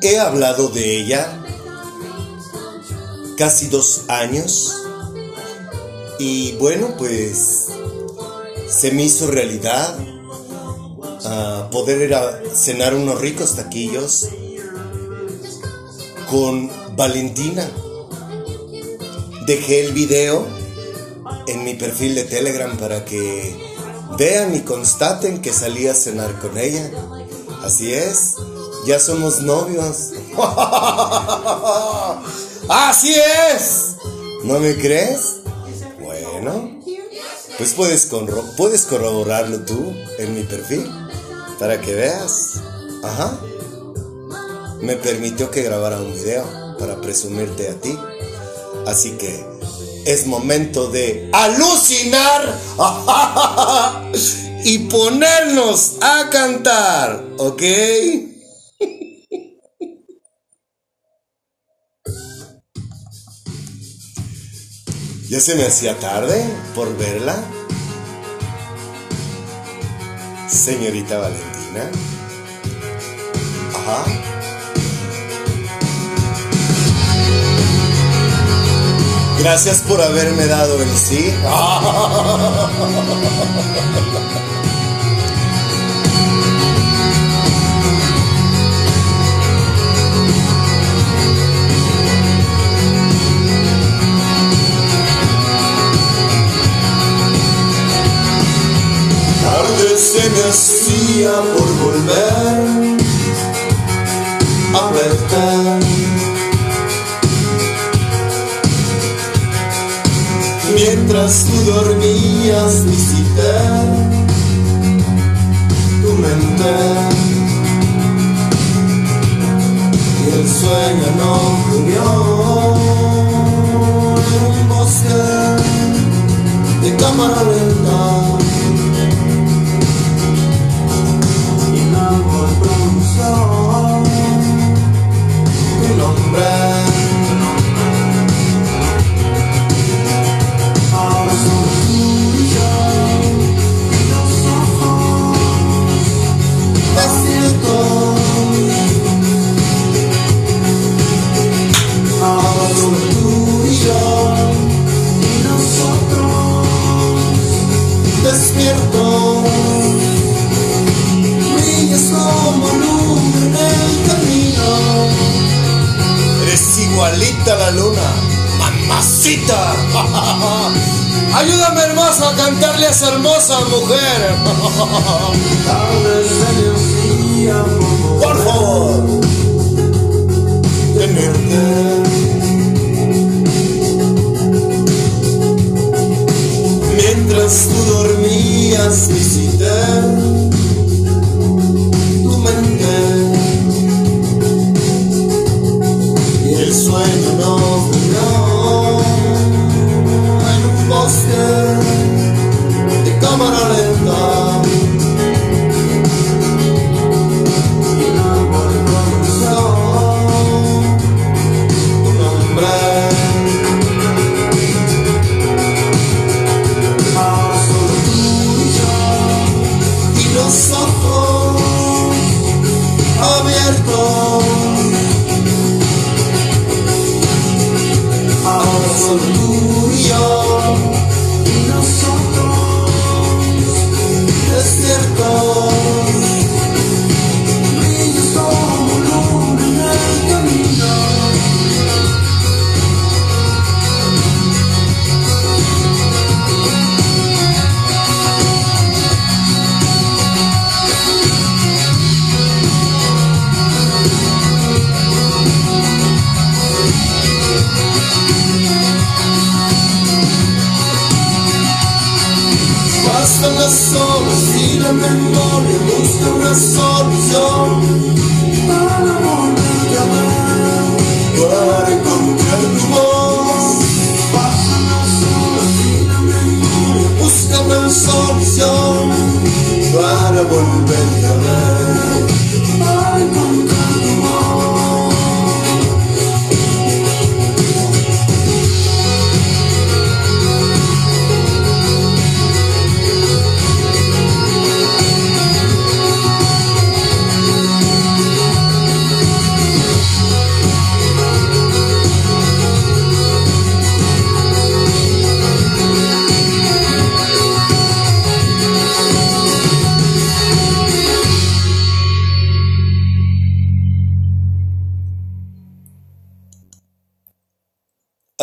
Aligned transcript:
He 0.00 0.18
hablado 0.18 0.68
de 0.68 1.00
ella 1.00 1.42
casi 3.36 3.66
dos 3.68 4.04
años 4.08 4.74
y 6.18 6.52
bueno, 6.56 6.94
pues 6.96 7.66
se 8.68 8.90
me 8.92 9.04
hizo 9.04 9.30
realidad 9.30 9.96
ah, 11.24 11.68
poder 11.70 12.00
ir 12.02 12.14
a 12.14 12.40
cenar 12.54 12.94
unos 12.94 13.20
ricos 13.20 13.56
taquillos 13.56 14.28
con 16.30 16.70
Valentina. 16.96 17.68
Dejé 19.46 19.86
el 19.86 19.92
video 19.92 20.46
en 21.46 21.64
mi 21.64 21.74
perfil 21.74 22.14
de 22.14 22.24
Telegram 22.24 22.76
para 22.76 23.04
que 23.04 23.54
vean 24.18 24.54
y 24.54 24.60
constaten 24.60 25.42
que 25.42 25.52
salí 25.52 25.86
a 25.86 25.94
cenar 25.94 26.38
con 26.40 26.56
ella. 26.58 26.90
Así 27.62 27.92
es, 27.92 28.36
ya 28.86 29.00
somos 29.00 29.42
novios. 29.42 30.12
Así 32.68 33.14
es. 33.14 33.96
¿No 34.44 34.60
me 34.60 34.76
crees? 34.76 35.36
Bueno, 36.00 36.78
pues 37.58 37.74
puedes, 37.74 38.08
puedes 38.56 38.82
corroborarlo 38.82 39.60
tú 39.60 39.92
en 40.18 40.34
mi 40.34 40.44
perfil 40.44 40.88
para 41.58 41.80
que 41.80 41.94
veas. 41.94 42.60
Ajá. 43.02 43.38
Me 44.80 44.96
permitió 44.96 45.50
que 45.50 45.62
grabara 45.62 45.98
un 45.98 46.14
video 46.14 46.76
para 46.78 47.00
presumirte 47.00 47.68
a 47.68 47.74
ti. 47.74 47.98
Así 48.86 49.12
que 49.12 49.44
es 50.04 50.26
momento 50.26 50.88
de 50.88 51.30
alucinar 51.32 52.56
y 54.64 54.78
ponernos 54.78 55.94
a 56.00 56.30
cantar, 56.30 57.24
¿ok? 57.38 57.62
Ya 65.28 65.40
se 65.40 65.56
me 65.56 65.66
hacía 65.66 65.98
tarde 65.98 66.46
por 66.74 66.96
verla. 66.96 67.36
Señorita 70.48 71.18
Valentina. 71.18 71.90
Ajá. 73.74 74.04
Gracias 79.40 79.80
por 79.80 80.00
haberme 80.00 80.46
dado 80.46 80.80
el 80.80 80.96
sí. 80.96 81.34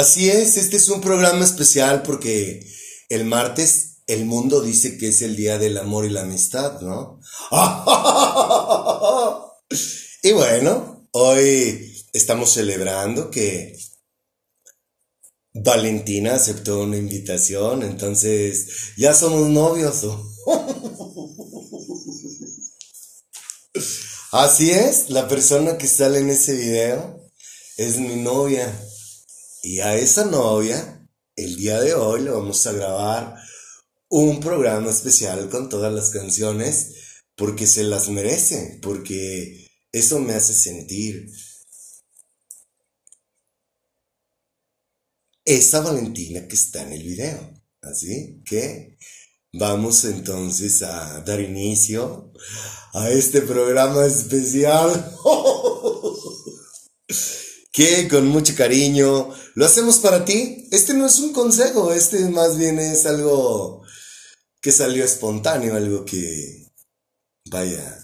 Así 0.03 0.29
es, 0.29 0.57
este 0.57 0.75
es 0.75 0.89
un 0.89 0.99
programa 0.99 1.45
especial 1.45 2.03
porque 2.03 2.69
el 3.07 3.23
martes 3.23 4.01
el 4.05 4.25
mundo 4.25 4.59
dice 4.59 4.97
que 4.97 5.07
es 5.07 5.21
el 5.21 5.37
día 5.37 5.57
del 5.57 5.77
amor 5.77 6.03
y 6.03 6.09
la 6.09 6.23
amistad, 6.23 6.81
¿no? 6.81 7.21
y 10.23 10.33
bueno, 10.33 11.07
hoy 11.11 12.05
estamos 12.11 12.51
celebrando 12.51 13.31
que 13.31 13.79
Valentina 15.53 16.35
aceptó 16.35 16.81
una 16.81 16.97
invitación, 16.97 17.83
entonces 17.83 18.95
ya 18.97 19.13
somos 19.13 19.47
novios. 19.47 20.05
Así 24.33 24.69
es, 24.69 25.11
la 25.11 25.29
persona 25.29 25.77
que 25.77 25.87
sale 25.87 26.19
en 26.19 26.29
ese 26.29 26.55
video 26.55 27.21
es 27.77 27.99
mi 27.99 28.17
novia. 28.17 28.69
Y 29.65 29.79
a 29.79 29.95
esa 29.95 30.25
novia, 30.25 31.07
el 31.37 31.55
día 31.55 31.79
de 31.79 31.93
hoy 31.93 32.23
le 32.23 32.31
vamos 32.31 32.67
a 32.67 32.73
grabar 32.73 33.37
un 34.09 34.41
programa 34.41 34.91
especial 34.91 35.49
con 35.49 35.69
todas 35.69 35.91
las 35.93 36.09
canciones 36.09 37.23
porque 37.37 37.65
se 37.65 37.83
las 37.83 38.09
merece, 38.09 38.77
porque 38.81 39.71
eso 39.93 40.19
me 40.19 40.33
hace 40.33 40.53
sentir 40.53 41.29
esa 45.45 45.79
Valentina 45.79 46.45
que 46.45 46.55
está 46.55 46.81
en 46.81 46.91
el 46.91 47.03
video. 47.03 47.53
Así 47.81 48.43
que 48.45 48.97
vamos 49.53 50.03
entonces 50.03 50.81
a 50.81 51.21
dar 51.21 51.39
inicio 51.39 52.33
a 52.93 53.09
este 53.11 53.41
programa 53.41 54.05
especial. 54.05 54.91
que 57.73 58.07
con 58.07 58.27
mucho 58.27 58.55
cariño 58.55 59.29
lo 59.55 59.65
hacemos 59.65 59.97
para 59.97 60.23
ti. 60.23 60.69
Este 60.71 60.93
no 60.93 61.05
es 61.05 61.19
un 61.19 61.33
consejo, 61.33 61.91
este 61.91 62.19
más 62.29 62.57
bien 62.57 62.79
es 62.79 63.05
algo 63.05 63.83
que 64.61 64.71
salió 64.71 65.03
espontáneo, 65.03 65.75
algo 65.75 66.05
que, 66.05 66.71
vaya, 67.49 67.99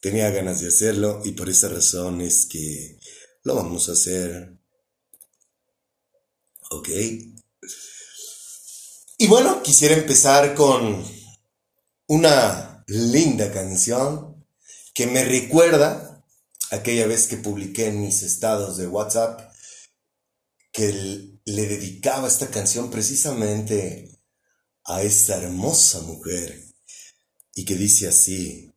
tenía 0.00 0.30
ganas 0.30 0.60
de 0.60 0.68
hacerlo 0.68 1.20
y 1.24 1.32
por 1.32 1.48
esa 1.48 1.68
razón 1.68 2.20
es 2.20 2.46
que 2.46 3.00
lo 3.42 3.56
vamos 3.56 3.88
a 3.88 3.92
hacer 3.92 4.54
¿Ok? 6.70 6.88
Y 9.18 9.26
bueno, 9.28 9.62
quisiera 9.62 9.94
empezar 9.94 10.54
con 10.54 11.04
una 12.08 12.84
linda 12.88 13.52
canción 13.52 14.44
que 14.92 15.06
me 15.06 15.24
recuerda 15.24 16.03
aquella 16.74 17.06
vez 17.06 17.26
que 17.26 17.36
publiqué 17.36 17.86
en 17.86 18.00
mis 18.00 18.22
estados 18.22 18.76
de 18.76 18.86
WhatsApp 18.86 19.40
que 20.72 20.92
le 21.44 21.66
dedicaba 21.66 22.28
esta 22.28 22.48
canción 22.48 22.90
precisamente 22.90 24.20
a 24.84 25.02
esta 25.02 25.36
hermosa 25.36 26.00
mujer 26.00 26.64
y 27.54 27.64
que 27.64 27.76
dice 27.76 28.08
así 28.08 28.72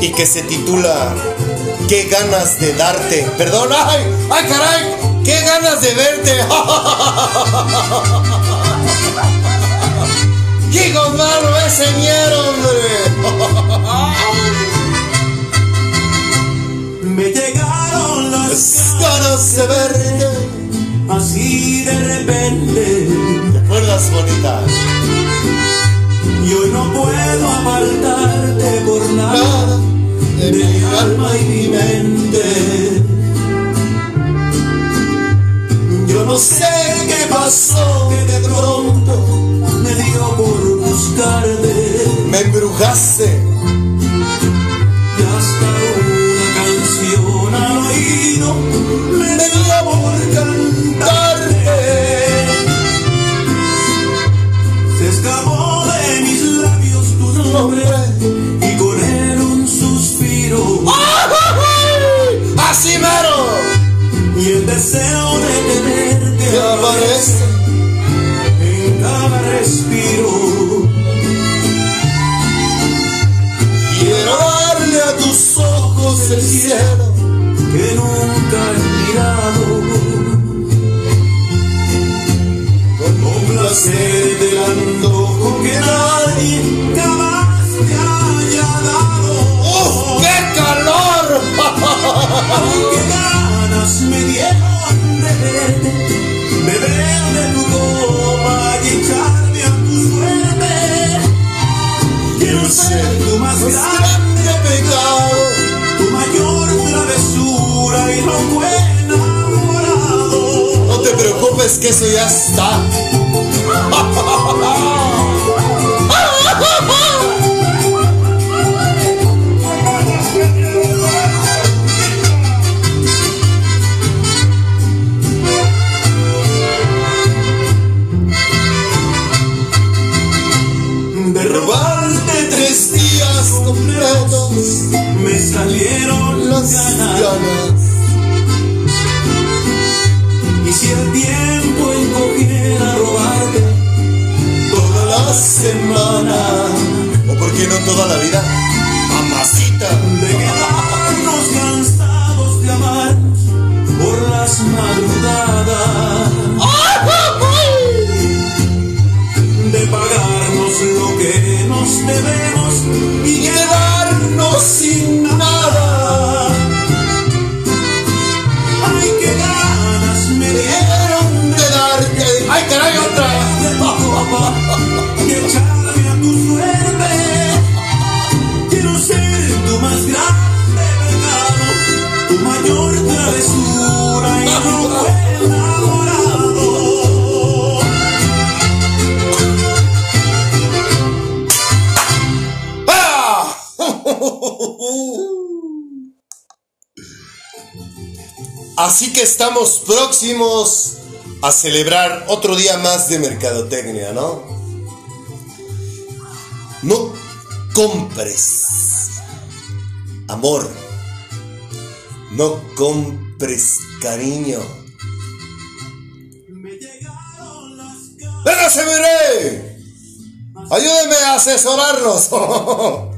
y 0.00 0.12
que 0.12 0.26
se 0.26 0.42
titula 0.42 1.14
Qué 1.88 2.04
ganas 2.04 2.60
de 2.60 2.72
darte. 2.74 3.26
Perdón, 3.36 3.70
ay, 3.74 4.04
ay 4.30 4.44
caray, 4.48 4.84
qué 5.24 5.40
ganas 5.40 5.80
de 5.82 5.94
verte. 5.94 6.32
Digo 10.70 11.10
malo 11.10 11.58
ese 11.66 11.92
ñero, 11.92 12.50
hombre. 12.50 12.88
las 18.54 19.58
de. 19.58 20.30
Así 21.08 21.84
de 21.84 21.98
repente. 21.98 23.08
¿Te 23.52 23.58
acuerdas, 23.58 24.10
bonita? 24.12 24.62
Y 26.46 26.72
no 26.72 26.92
puedo 26.92 27.48
apartarte 27.50 28.80
por 28.86 29.10
nada, 29.14 29.34
Nada 29.34 29.80
de 30.38 30.52
mi 30.52 30.84
alma 31.00 31.36
y 31.36 31.44
mi 31.44 31.68
mente. 31.68 33.02
Yo 36.06 36.24
no 36.24 36.38
sé 36.38 36.64
qué 37.08 37.26
pasó, 37.28 38.08
que 38.10 38.32
de 38.32 38.48
pronto 38.48 39.14
me 39.82 39.94
dio 39.96 40.36
por 40.36 40.78
buscarte. 40.78 42.06
Me 42.30 42.40
embrujaste. 42.40 43.43
Preocupes 111.64 111.78
que 111.78 111.88
eso 111.88 112.06
ya 112.06 112.26
está. 112.26 112.84
a 201.42 201.52
celebrar 201.52 202.24
otro 202.28 202.56
día 202.56 202.78
más 202.78 203.10
de 203.10 203.18
mercadotecnia, 203.18 204.12
¿no? 204.12 204.42
No 206.82 207.12
compres 207.74 209.10
amor, 210.28 210.70
no 212.32 212.62
compres 212.74 213.80
cariño. 214.00 214.60
¡Venga, 218.46 218.70
Semiré! 218.70 219.78
¡Ayúdeme 220.70 221.16
a 221.26 221.34
asesorarnos! 221.34 222.30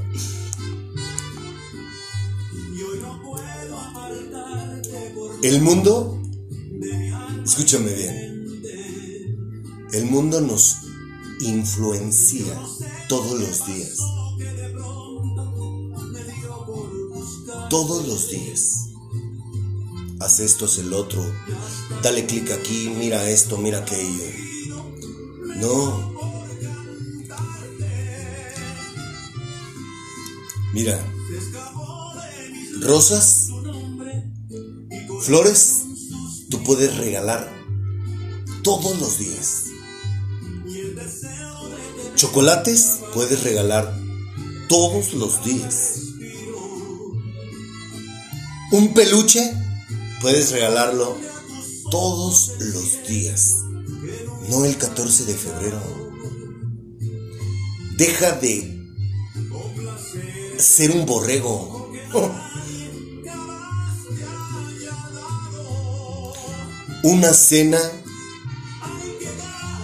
El 5.43 5.61
mundo, 5.61 6.16
escúchame 7.47 7.93
bien, 7.93 8.61
el 9.93 10.05
mundo 10.05 10.41
nos 10.41 10.79
influencia 11.39 12.53
todos 13.07 13.39
los 13.39 13.65
días. 13.65 13.97
Todos 17.69 18.05
los 18.05 18.29
días. 18.29 18.89
Haz 20.19 20.41
esto, 20.41 20.65
haz 20.65 20.77
el 20.79 20.91
otro. 20.91 21.23
Dale 22.03 22.25
clic 22.25 22.51
aquí, 22.51 22.93
mira 22.97 23.29
esto, 23.29 23.57
mira 23.57 23.79
aquello. 23.79 24.23
No. 25.55 26.13
Mira. 30.73 31.13
Rosas 32.81 33.47
Flores, 35.21 35.86
tú 36.49 36.63
puedes 36.63 36.97
regalar 36.97 37.51
todos 38.63 38.99
los 38.99 39.19
días. 39.19 39.65
Chocolates, 42.15 42.99
puedes 43.13 43.43
regalar 43.43 43.97
todos 44.67 45.13
los 45.13 45.43
días. 45.43 46.01
Un 48.71 48.93
peluche, 48.93 49.53
puedes 50.21 50.51
regalarlo 50.51 51.17
todos 51.89 52.53
los 52.59 53.07
días. 53.07 53.55
No 54.49 54.65
el 54.65 54.77
14 54.77 55.25
de 55.25 55.35
febrero. 55.35 55.81
Deja 57.97 58.31
de 58.33 58.77
ser 60.57 60.91
un 60.91 61.05
borrego. 61.05 61.91
Una 67.03 67.33
cena, 67.33 67.79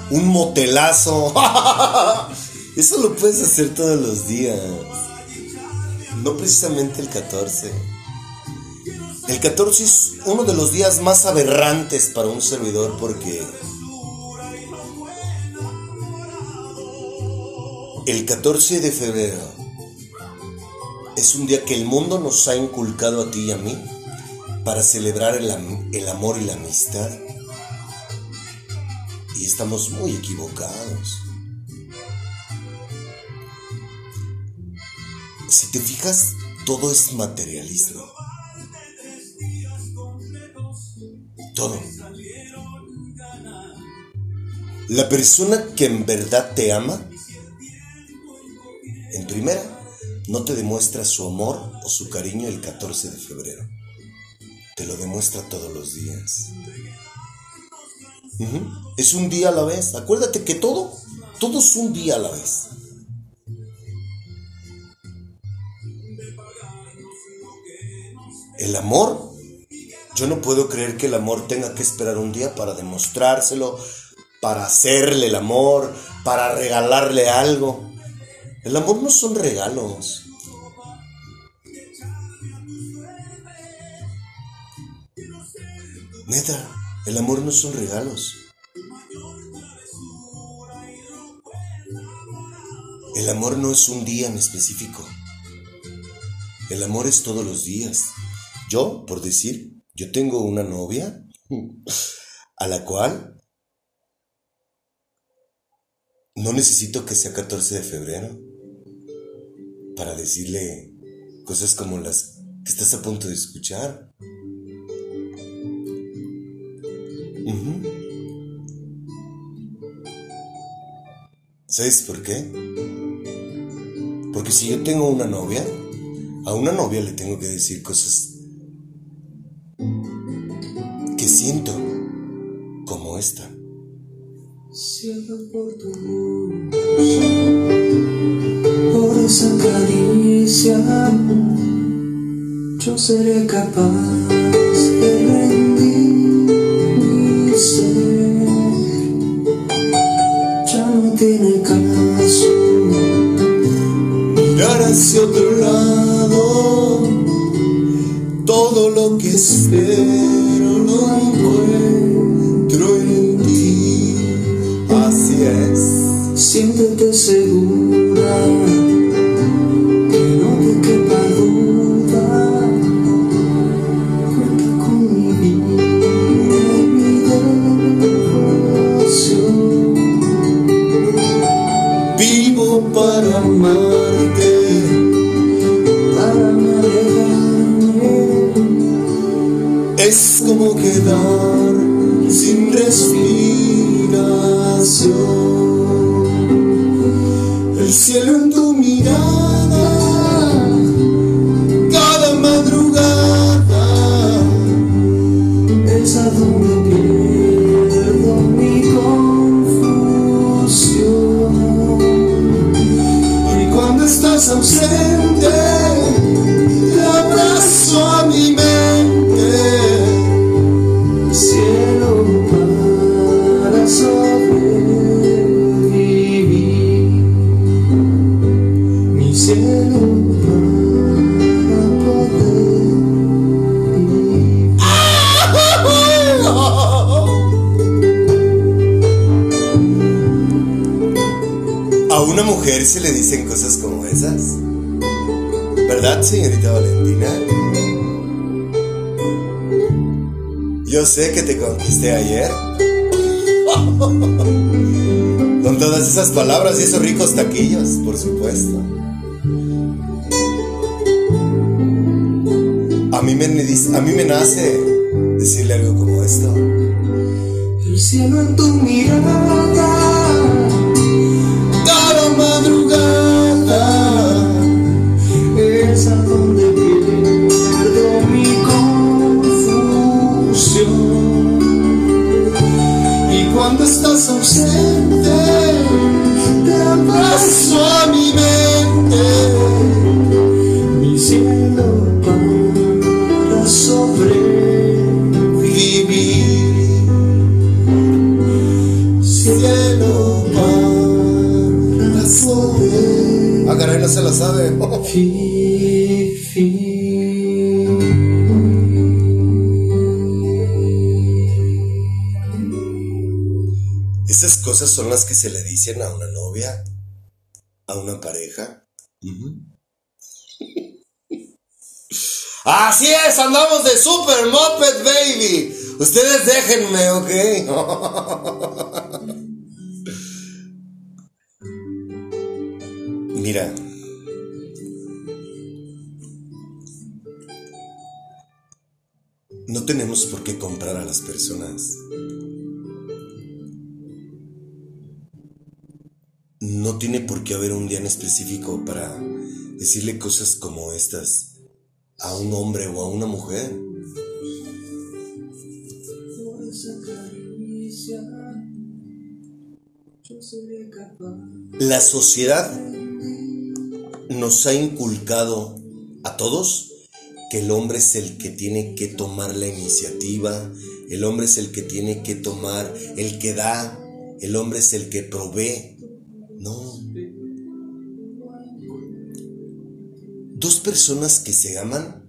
un 0.10 0.27
motelazo. 0.27 1.34
Eso 2.75 2.98
lo 3.01 3.15
puedes 3.15 3.41
hacer 3.41 3.74
todos 3.74 4.00
los 4.00 4.27
días. 4.27 4.60
No 6.24 6.36
precisamente 6.38 7.01
el 7.01 7.10
14. 7.10 7.72
El 9.27 9.39
14 9.39 9.84
es 9.84 10.13
uno 10.25 10.43
de 10.43 10.53
los 10.53 10.72
días 10.72 11.01
más 11.01 11.25
aberrantes 11.25 12.12
para 12.13 12.27
un 12.27 12.41
servidor 12.41 12.98
porque 13.00 13.41
el 18.05 18.25
14 18.25 18.82
de 18.82 18.91
febrero 18.91 19.39
es 21.15 21.36
un 21.36 21.48
día 21.48 21.63
que 21.63 21.75
el 21.75 21.86
mundo 21.86 22.20
nos 22.20 22.48
ha 22.50 22.55
inculcado 22.55 23.24
a 23.24 23.32
ti 23.32 23.46
y 23.46 23.51
a 23.51 23.58
mí 23.58 23.77
para 24.63 24.82
celebrar 24.82 25.36
el, 25.36 26.08
amor 26.08 26.38
y 26.41 26.46
la 26.46 26.53
amistad. 26.53 27.10
Y 29.36 29.46
estamos 29.46 29.89
muy 29.91 30.12
equivocados. 30.15 31.17
Si 35.50 35.72
te 35.72 35.79
fijas, 35.79 36.34
todo 36.65 36.91
es 36.91 37.13
materialismo. 37.13 38.05
Todo. 41.55 41.82
La 44.88 45.10
persona 45.10 45.63
que 45.75 45.86
en 45.86 46.05
verdad 46.05 46.53
te 46.55 46.72
ama, 46.72 47.00
en 49.13 49.27
primera, 49.27 49.62
no 50.27 50.43
te 50.43 50.55
demuestra 50.55 51.03
su 51.03 51.27
amor 51.27 51.74
o 51.84 51.89
su 51.89 52.10
cariño 52.10 52.48
el 52.48 52.62
14 52.62 53.12
de 53.12 53.17
febrero 53.17 53.67
te 54.75 54.85
lo 54.85 54.95
demuestra 54.97 55.41
todos 55.49 55.71
los 55.71 55.93
días. 55.93 56.51
Es 58.97 59.13
un 59.13 59.29
día 59.29 59.49
a 59.49 59.51
la 59.51 59.63
vez. 59.63 59.95
Acuérdate 59.95 60.43
que 60.43 60.55
todo, 60.55 60.91
todo 61.39 61.59
es 61.59 61.75
un 61.75 61.93
día 61.93 62.15
a 62.15 62.19
la 62.19 62.31
vez. 62.31 62.69
El 68.57 68.75
amor, 68.75 69.31
yo 70.15 70.27
no 70.27 70.41
puedo 70.41 70.69
creer 70.69 70.97
que 70.97 71.07
el 71.07 71.13
amor 71.15 71.47
tenga 71.47 71.75
que 71.75 71.83
esperar 71.83 72.17
un 72.17 72.31
día 72.31 72.55
para 72.55 72.73
demostrárselo, 72.75 73.77
para 74.41 74.65
hacerle 74.65 75.27
el 75.27 75.35
amor, 75.35 75.93
para 76.23 76.55
regalarle 76.55 77.29
algo. 77.29 77.91
El 78.63 78.75
amor 78.75 79.01
no 79.01 79.09
son 79.09 79.35
regalos. 79.35 80.23
Neta, 86.27 86.71
el 87.05 87.17
amor 87.17 87.41
no 87.41 87.51
son 87.51 87.73
regalos. 87.73 88.35
El 93.15 93.29
amor 93.29 93.57
no 93.57 93.71
es 93.71 93.89
un 93.89 94.05
día 94.05 94.27
en 94.27 94.37
específico. 94.37 95.05
El 96.69 96.81
amor 96.81 97.07
es 97.07 97.23
todos 97.23 97.45
los 97.45 97.65
días. 97.65 98.05
Yo, 98.69 99.05
por 99.05 99.21
decir, 99.21 99.83
yo 99.93 100.11
tengo 100.11 100.41
una 100.41 100.63
novia 100.63 101.25
a 102.57 102.67
la 102.67 102.85
cual 102.85 103.41
no 106.35 106.53
necesito 106.53 107.05
que 107.05 107.15
sea 107.15 107.33
14 107.33 107.75
de 107.75 107.83
febrero 107.83 108.39
para 109.95 110.15
decirle 110.15 110.93
cosas 111.45 111.75
como 111.75 111.99
las 111.99 112.39
que 112.65 112.71
estás 112.71 112.93
a 112.93 113.01
punto 113.01 113.27
de 113.27 113.33
escuchar. 113.33 114.13
¿Sabes 121.67 122.03
por 122.03 122.21
qué? 122.21 122.51
Porque 124.31 124.51
si 124.51 124.69
yo 124.69 124.83
tengo 124.83 125.09
una 125.09 125.25
novia, 125.25 125.65
a 126.45 126.53
una 126.53 126.71
novia 126.71 127.01
le 127.01 127.13
tengo 127.13 127.39
que 127.39 127.47
decir 127.47 127.81
cosas 127.81 128.35
que 131.17 131.27
siento 131.27 131.73
como 132.85 133.17
esta. 133.17 133.50
Siento 134.71 135.35
por 135.51 135.73
tu 135.73 135.91
por 138.93 139.17
esa 139.17 139.57
caricia, 139.57 140.77
yo 142.79 142.97
seré 142.97 143.47
capaz 143.47 144.22
El 197.79 197.91
cielo 197.91 198.36
en 198.36 198.52
conquisté 251.73 252.11
ayer. 252.11 252.49
Con 255.63 255.77
todas 255.79 256.07
esas 256.07 256.31
palabras 256.31 256.79
y 256.79 256.83
esos 256.83 257.01
ricos 257.01 257.33
taquillos, 257.35 257.89
por 258.05 258.17
supuesto. 258.17 258.77
A 263.11 263.21
mí 263.21 263.35
me, 263.35 263.45
a 263.45 264.01
mí 264.01 264.11
me 264.13 264.25
nace 264.25 264.79
decirle 265.37 265.75
algo 265.75 266.02
dicen 315.84 316.02
a 316.02 316.13
una 316.15 316.28
novia, 316.28 316.82
a 317.88 317.98
una 317.98 318.22
pareja. 318.22 318.88
Así 322.63 323.08
es, 323.08 323.38
andamos 323.38 323.84
de 323.84 323.98
Super 323.98 324.46
Moped 324.46 325.04
Baby. 325.04 325.76
Ustedes 326.00 326.46
déjenme, 326.46 327.12
¿ok? 327.12 327.30
Mira. 333.41 333.76
No 339.67 339.84
tenemos 339.84 340.28
por 340.28 340.43
qué 340.43 340.58
comprar 340.58 340.96
a 340.96 341.04
las 341.04 341.19
personas. 341.19 341.98
No 346.65 346.97
tiene 346.97 347.19
por 347.19 347.43
qué 347.43 347.56
haber 347.56 347.73
un 347.73 347.89
día 347.89 347.97
en 347.97 348.06
específico 348.06 348.86
para 348.86 349.21
decirle 349.78 350.17
cosas 350.17 350.56
como 350.56 350.93
estas 350.93 351.58
a 352.19 352.38
un 352.38 352.54
hombre 352.54 352.88
o 352.88 353.02
a 353.02 353.10
una 353.10 353.26
mujer. 353.26 353.69
por 356.38 356.65
esa 356.65 357.02
caricia, 357.06 358.21
yo 360.23 360.41
seré 360.41 360.89
capaz. 360.89 361.36
La 361.82 361.99
sociedad 361.99 362.73
nos 364.30 364.65
ha 364.65 364.73
inculcado 364.73 365.76
a 366.23 366.38
todos 366.38 366.93
que 367.52 367.60
el 367.60 367.71
hombre 367.71 367.97
es 367.97 368.15
el 368.15 368.38
que 368.38 368.52
tiene 368.52 368.95
que 368.95 369.08
tomar 369.08 369.54
la 369.54 369.67
iniciativa, 369.67 370.71
el 371.10 371.26
hombre 371.26 371.45
es 371.45 371.58
el 371.58 371.73
que 371.73 371.82
tiene 371.82 372.23
que 372.23 372.36
tomar, 372.36 372.93
el 373.17 373.38
que 373.38 373.54
da, 373.54 373.99
el 374.39 374.56
hombre 374.56 374.80
es 374.80 374.93
el 374.93 375.10
que 375.10 375.23
provee. 375.23 375.92
No. 376.63 376.82
Dos 380.56 380.80
personas 380.80 381.41
que 381.41 381.52
se 381.52 381.78
aman 381.78 382.23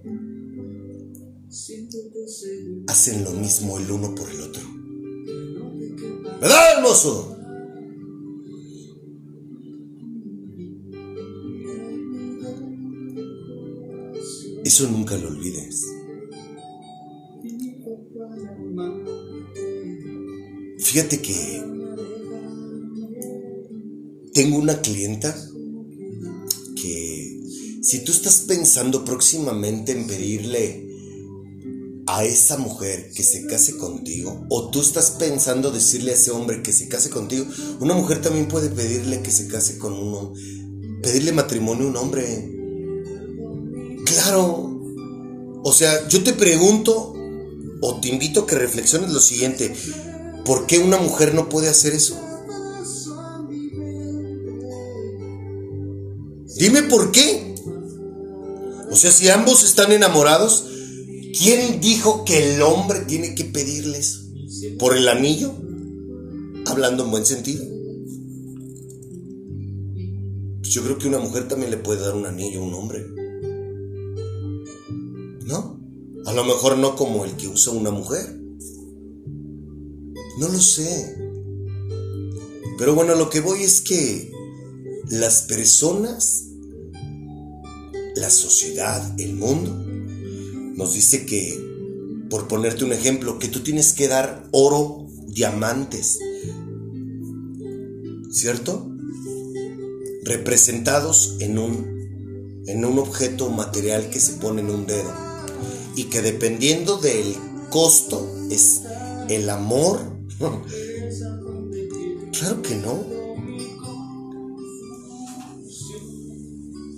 hacen 2.88 3.22
lo 3.22 3.30
mismo 3.30 3.78
el 3.78 3.88
uno 3.88 4.12
por 4.16 4.28
el 4.28 4.40
otro. 4.40 4.62
¿Verdad, 6.40 6.78
hermoso? 6.78 7.36
Eso 14.64 14.90
nunca 14.90 15.16
lo 15.16 15.28
olvides. 15.28 15.86
Fíjate 20.78 21.22
que 21.22 21.73
tengo 24.34 24.58
una 24.58 24.80
clienta 24.80 25.34
que 26.74 27.40
si 27.82 28.00
tú 28.00 28.12
estás 28.12 28.40
pensando 28.40 29.04
próximamente 29.04 29.92
en 29.92 30.06
pedirle 30.06 30.84
a 32.06 32.24
esa 32.24 32.58
mujer 32.58 33.10
que 33.14 33.22
se 33.22 33.46
case 33.46 33.78
contigo, 33.78 34.44
o 34.50 34.70
tú 34.70 34.80
estás 34.80 35.12
pensando 35.12 35.70
decirle 35.70 36.10
a 36.10 36.14
ese 36.14 36.32
hombre 36.32 36.62
que 36.62 36.72
se 36.72 36.88
case 36.88 37.10
contigo, 37.10 37.46
una 37.80 37.94
mujer 37.94 38.20
también 38.20 38.48
puede 38.48 38.68
pedirle 38.68 39.22
que 39.22 39.30
se 39.30 39.46
case 39.46 39.78
con 39.78 39.94
uno, 39.94 40.34
pedirle 41.02 41.32
matrimonio 41.32 41.86
a 41.86 41.90
un 41.90 41.96
hombre. 41.96 42.50
Claro. 44.04 44.70
O 45.62 45.72
sea, 45.72 46.06
yo 46.08 46.22
te 46.22 46.34
pregunto 46.34 47.14
o 47.80 48.00
te 48.00 48.08
invito 48.08 48.40
a 48.40 48.46
que 48.46 48.56
reflexiones 48.56 49.12
lo 49.12 49.20
siguiente. 49.20 49.74
¿Por 50.44 50.66
qué 50.66 50.78
una 50.78 50.98
mujer 50.98 51.34
no 51.34 51.48
puede 51.48 51.68
hacer 51.68 51.94
eso? 51.94 52.18
Dime 56.64 56.84
por 56.84 57.12
qué. 57.12 57.54
O 58.90 58.96
sea, 58.96 59.12
si 59.12 59.28
ambos 59.28 59.64
están 59.64 59.92
enamorados, 59.92 60.64
¿quién 61.38 61.78
dijo 61.78 62.24
que 62.24 62.54
el 62.54 62.62
hombre 62.62 63.00
tiene 63.00 63.34
que 63.34 63.44
pedirles 63.44 64.22
por 64.78 64.96
el 64.96 65.06
anillo? 65.08 65.52
Hablando 66.64 67.04
en 67.04 67.10
buen 67.10 67.26
sentido. 67.26 67.66
Pues 70.60 70.70
yo 70.72 70.82
creo 70.84 70.96
que 70.96 71.08
una 71.08 71.18
mujer 71.18 71.48
también 71.48 71.70
le 71.70 71.76
puede 71.76 72.00
dar 72.00 72.14
un 72.14 72.24
anillo 72.24 72.60
a 72.60 72.64
un 72.64 72.72
hombre. 72.72 73.04
¿No? 75.44 75.78
A 76.24 76.32
lo 76.32 76.44
mejor 76.44 76.78
no 76.78 76.96
como 76.96 77.26
el 77.26 77.32
que 77.32 77.48
usa 77.48 77.74
una 77.74 77.90
mujer. 77.90 78.40
No 80.38 80.48
lo 80.48 80.58
sé. 80.58 81.14
Pero 82.78 82.94
bueno, 82.94 83.14
lo 83.16 83.28
que 83.28 83.42
voy 83.42 83.64
es 83.64 83.82
que 83.82 84.32
las 85.10 85.42
personas, 85.42 86.53
la 88.16 88.30
sociedad, 88.30 89.20
el 89.20 89.34
mundo, 89.34 89.74
nos 90.76 90.94
dice 90.94 91.26
que, 91.26 91.60
por 92.30 92.48
ponerte 92.48 92.84
un 92.84 92.92
ejemplo, 92.92 93.38
que 93.38 93.48
tú 93.48 93.60
tienes 93.60 93.92
que 93.92 94.08
dar 94.08 94.48
oro, 94.52 95.06
diamantes, 95.28 96.18
¿cierto? 98.30 98.90
Representados 100.24 101.36
en 101.40 101.58
un, 101.58 102.62
en 102.66 102.84
un 102.84 102.98
objeto 102.98 103.50
material 103.50 104.10
que 104.10 104.20
se 104.20 104.34
pone 104.34 104.60
en 104.62 104.70
un 104.70 104.86
dedo. 104.86 105.12
Y 105.96 106.04
que 106.04 106.22
dependiendo 106.22 106.96
del 106.96 107.36
costo 107.70 108.28
es 108.50 108.82
el 109.28 109.48
amor. 109.50 110.00
Claro 112.32 112.62
que 112.62 112.74
no. 112.74 113.13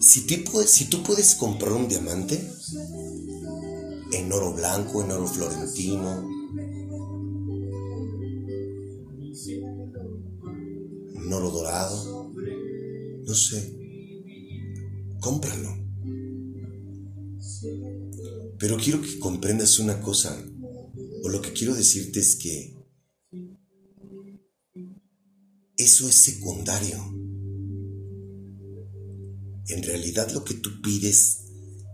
Si, 0.06 0.20
tú 0.88 1.02
puedes, 1.02 1.34
comprar 1.34 1.72
un 1.72 1.88
diamante 1.88 2.40
en 4.12 4.32
oro 4.32 4.54
blanco, 4.54 5.02
en 5.02 5.10
oro 5.10 5.26
florentino, 5.26 6.30
en 11.12 11.32
oro 11.32 11.50
dorado, 11.50 12.32
no 13.24 13.34
sé, 13.34 13.76
cómpralo. 15.18 15.76
Pero 18.58 18.76
quiero 18.76 19.02
que 19.02 19.18
comprendas 19.18 19.80
una 19.80 20.00
cosa, 20.00 20.40
o 21.24 21.28
lo 21.28 21.42
que 21.42 21.52
quiero 21.52 21.74
decirte 21.74 22.20
es 22.20 22.36
que 22.36 22.76
eso 25.76 26.08
es 26.08 26.14
secundario. 26.14 27.35
En 29.68 29.82
realidad 29.82 30.30
lo 30.30 30.44
que 30.44 30.54
tú 30.54 30.80
pides, 30.80 31.38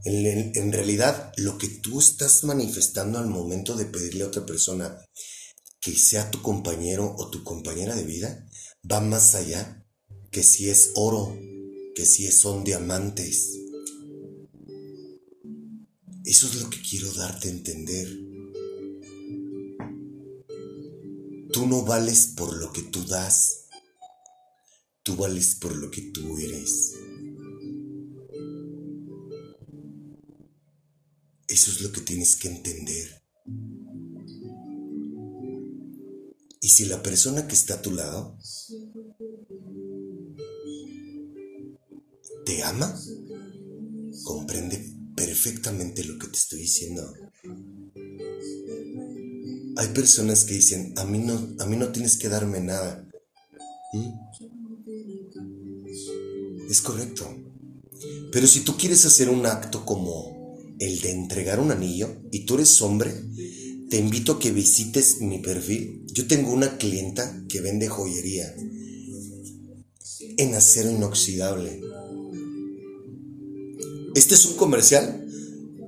en, 0.04 0.52
en 0.54 0.72
realidad 0.72 1.32
lo 1.36 1.58
que 1.58 1.68
tú 1.68 2.00
estás 2.00 2.44
manifestando 2.44 3.18
al 3.18 3.28
momento 3.28 3.76
de 3.76 3.86
pedirle 3.86 4.24
a 4.24 4.28
otra 4.28 4.44
persona 4.44 4.98
que 5.80 5.96
sea 5.96 6.30
tu 6.30 6.40
compañero 6.42 7.14
o 7.18 7.28
tu 7.28 7.42
compañera 7.42 7.96
de 7.96 8.04
vida, 8.04 8.46
va 8.90 9.00
más 9.00 9.34
allá 9.34 9.84
que 10.30 10.42
si 10.42 10.70
es 10.70 10.92
oro, 10.94 11.36
que 11.94 12.06
si 12.06 12.30
son 12.30 12.64
diamantes. 12.64 13.58
Eso 16.24 16.46
es 16.46 16.54
lo 16.62 16.70
que 16.70 16.80
quiero 16.80 17.12
darte 17.12 17.48
a 17.48 17.50
entender. 17.50 18.08
Tú 21.52 21.66
no 21.66 21.84
vales 21.84 22.28
por 22.36 22.56
lo 22.56 22.72
que 22.72 22.82
tú 22.82 23.04
das, 23.04 23.66
tú 25.02 25.16
vales 25.16 25.56
por 25.56 25.76
lo 25.76 25.90
que 25.90 26.00
tú 26.12 26.38
eres. 26.38 26.94
Eso 31.48 31.70
es 31.70 31.80
lo 31.80 31.92
que 31.92 32.00
tienes 32.00 32.36
que 32.36 32.48
entender. 32.48 33.22
Y 36.60 36.68
si 36.68 36.84
la 36.84 37.02
persona 37.02 37.48
que 37.48 37.54
está 37.54 37.74
a 37.74 37.82
tu 37.82 37.90
lado 37.90 38.38
te 42.46 42.62
ama, 42.62 42.96
comprende 44.24 44.92
perfectamente 45.16 46.04
lo 46.04 46.18
que 46.18 46.28
te 46.28 46.38
estoy 46.38 46.60
diciendo. 46.60 47.12
Hay 49.76 49.88
personas 49.88 50.44
que 50.44 50.54
dicen, 50.54 50.94
a 50.96 51.04
mí 51.04 51.18
no, 51.18 51.56
a 51.58 51.66
mí 51.66 51.76
no 51.76 51.90
tienes 51.90 52.16
que 52.16 52.28
darme 52.28 52.60
nada. 52.60 53.08
¿Mm? 53.92 54.12
Es 56.70 56.80
correcto. 56.80 57.28
Pero 58.30 58.46
si 58.46 58.60
tú 58.60 58.76
quieres 58.76 59.04
hacer 59.04 59.28
un 59.28 59.44
acto 59.46 59.84
como 59.84 60.31
el 60.82 61.00
de 61.00 61.12
entregar 61.12 61.60
un 61.60 61.70
anillo 61.70 62.08
y 62.32 62.40
tú 62.40 62.54
eres 62.54 62.82
hombre, 62.82 63.12
te 63.88 63.98
invito 63.98 64.32
a 64.32 64.38
que 64.38 64.50
visites 64.50 65.20
mi 65.20 65.38
perfil. 65.38 66.04
Yo 66.12 66.26
tengo 66.26 66.52
una 66.52 66.76
clienta 66.76 67.44
que 67.48 67.60
vende 67.60 67.88
joyería 67.88 68.52
en 70.36 70.54
acero 70.54 70.90
inoxidable. 70.90 71.80
Este 74.14 74.34
es 74.34 74.44
un 74.46 74.56
comercial. 74.56 75.26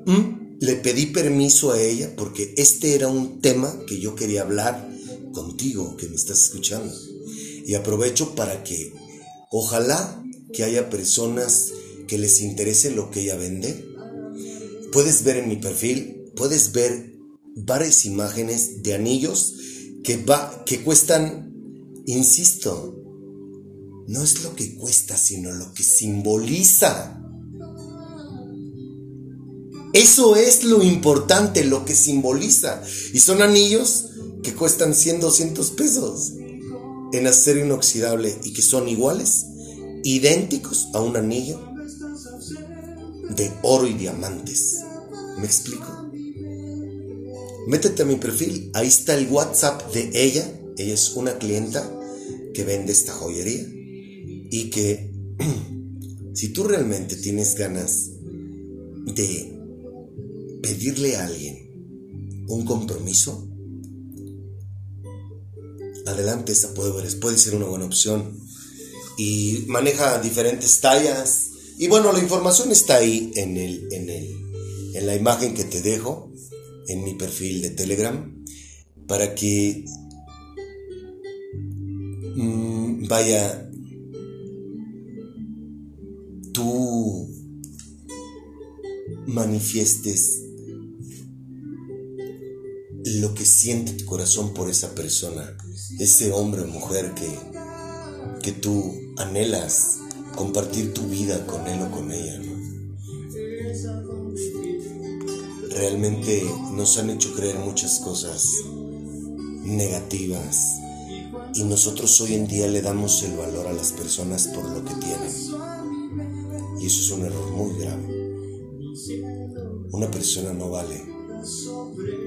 ¿Mm? 0.06 0.58
Le 0.60 0.76
pedí 0.76 1.06
permiso 1.06 1.72
a 1.72 1.80
ella 1.80 2.14
porque 2.16 2.54
este 2.56 2.94
era 2.94 3.08
un 3.08 3.40
tema 3.40 3.74
que 3.86 3.98
yo 3.98 4.14
quería 4.14 4.42
hablar 4.42 4.88
contigo, 5.32 5.96
que 5.96 6.08
me 6.08 6.14
estás 6.14 6.42
escuchando. 6.44 6.94
Y 7.66 7.74
aprovecho 7.74 8.34
para 8.34 8.62
que 8.62 8.92
ojalá 9.50 10.22
que 10.52 10.62
haya 10.62 10.88
personas 10.88 11.72
que 12.06 12.18
les 12.18 12.40
interese 12.40 12.90
lo 12.92 13.10
que 13.10 13.22
ella 13.22 13.36
vende. 13.36 13.93
Puedes 14.94 15.24
ver 15.24 15.38
en 15.38 15.48
mi 15.48 15.56
perfil, 15.56 16.30
puedes 16.36 16.70
ver 16.70 17.18
varias 17.56 18.04
imágenes 18.04 18.84
de 18.84 18.94
anillos 18.94 19.56
que, 20.04 20.18
va, 20.18 20.62
que 20.64 20.84
cuestan, 20.84 21.52
insisto, 22.06 22.94
no 24.06 24.22
es 24.22 24.44
lo 24.44 24.54
que 24.54 24.76
cuesta, 24.76 25.16
sino 25.16 25.50
lo 25.50 25.74
que 25.74 25.82
simboliza. 25.82 27.20
Eso 29.92 30.36
es 30.36 30.62
lo 30.62 30.80
importante, 30.84 31.64
lo 31.64 31.84
que 31.84 31.96
simboliza. 31.96 32.80
Y 33.12 33.18
son 33.18 33.42
anillos 33.42 34.10
que 34.44 34.54
cuestan 34.54 34.94
100, 34.94 35.18
200 35.18 35.70
pesos 35.72 36.34
en 37.12 37.26
acero 37.26 37.58
inoxidable 37.58 38.38
y 38.44 38.52
que 38.52 38.62
son 38.62 38.88
iguales, 38.88 39.44
idénticos 40.04 40.86
a 40.94 41.00
un 41.00 41.16
anillo 41.16 41.73
de 43.36 43.52
oro 43.62 43.86
y 43.86 43.94
diamantes. 43.94 44.80
¿Me 45.38 45.46
explico? 45.46 46.10
Métete 47.66 48.02
a 48.02 48.06
mi 48.06 48.16
perfil, 48.16 48.70
ahí 48.74 48.88
está 48.88 49.16
el 49.16 49.28
WhatsApp 49.28 49.92
de 49.92 50.10
ella. 50.14 50.60
Ella 50.76 50.94
es 50.94 51.10
una 51.14 51.38
clienta 51.38 51.90
que 52.52 52.64
vende 52.64 52.92
esta 52.92 53.12
joyería 53.12 53.64
y 54.50 54.70
que 54.70 55.12
si 56.34 56.48
tú 56.48 56.64
realmente 56.64 57.16
tienes 57.16 57.54
ganas 57.54 58.10
de 59.06 59.58
pedirle 60.62 61.16
a 61.16 61.26
alguien 61.26 62.44
un 62.48 62.64
compromiso, 62.64 63.48
adelante, 66.06 66.52
esa 66.52 66.74
puede, 66.74 66.92
puede 67.16 67.38
ser 67.38 67.54
una 67.54 67.66
buena 67.66 67.86
opción. 67.86 68.38
Y 69.16 69.64
maneja 69.68 70.20
diferentes 70.20 70.80
tallas. 70.80 71.43
Y 71.78 71.88
bueno, 71.88 72.12
la 72.12 72.20
información 72.20 72.70
está 72.70 72.96
ahí 72.96 73.32
en, 73.34 73.56
el, 73.56 73.88
en, 73.92 74.08
el, 74.08 74.28
en 74.94 75.06
la 75.06 75.16
imagen 75.16 75.54
que 75.54 75.64
te 75.64 75.82
dejo 75.82 76.30
en 76.88 77.02
mi 77.02 77.14
perfil 77.14 77.62
de 77.62 77.70
Telegram 77.70 78.44
para 79.06 79.34
que 79.34 79.84
mm, 82.36 83.08
vaya 83.08 83.70
tú 86.52 87.28
manifiestes 89.26 90.42
lo 93.04 93.34
que 93.34 93.44
siente 93.44 93.92
tu 93.92 94.04
corazón 94.04 94.54
por 94.54 94.70
esa 94.70 94.94
persona, 94.94 95.56
ese 95.98 96.32
hombre 96.32 96.62
o 96.62 96.66
mujer 96.66 97.12
que, 97.14 97.38
que 98.42 98.52
tú 98.52 98.94
anhelas 99.16 99.98
compartir 100.34 100.92
tu 100.92 101.02
vida 101.02 101.46
con 101.46 101.66
él 101.66 101.80
o 101.82 101.90
con 101.90 102.10
ella. 102.12 102.40
Realmente 105.70 106.44
nos 106.72 106.98
han 106.98 107.10
hecho 107.10 107.34
creer 107.34 107.58
muchas 107.58 108.00
cosas 108.00 108.62
negativas 109.64 110.80
y 111.54 111.64
nosotros 111.64 112.20
hoy 112.20 112.34
en 112.34 112.46
día 112.46 112.66
le 112.68 112.82
damos 112.82 113.22
el 113.22 113.36
valor 113.36 113.66
a 113.66 113.72
las 113.72 113.92
personas 113.92 114.48
por 114.48 114.64
lo 114.64 114.84
que 114.84 114.94
tienen. 114.94 115.32
Y 116.80 116.86
eso 116.86 117.00
es 117.00 117.10
un 117.10 117.24
error 117.24 117.50
muy 117.50 117.78
grave. 117.78 118.08
Una 119.92 120.10
persona 120.10 120.52
no 120.52 120.70
vale 120.70 121.14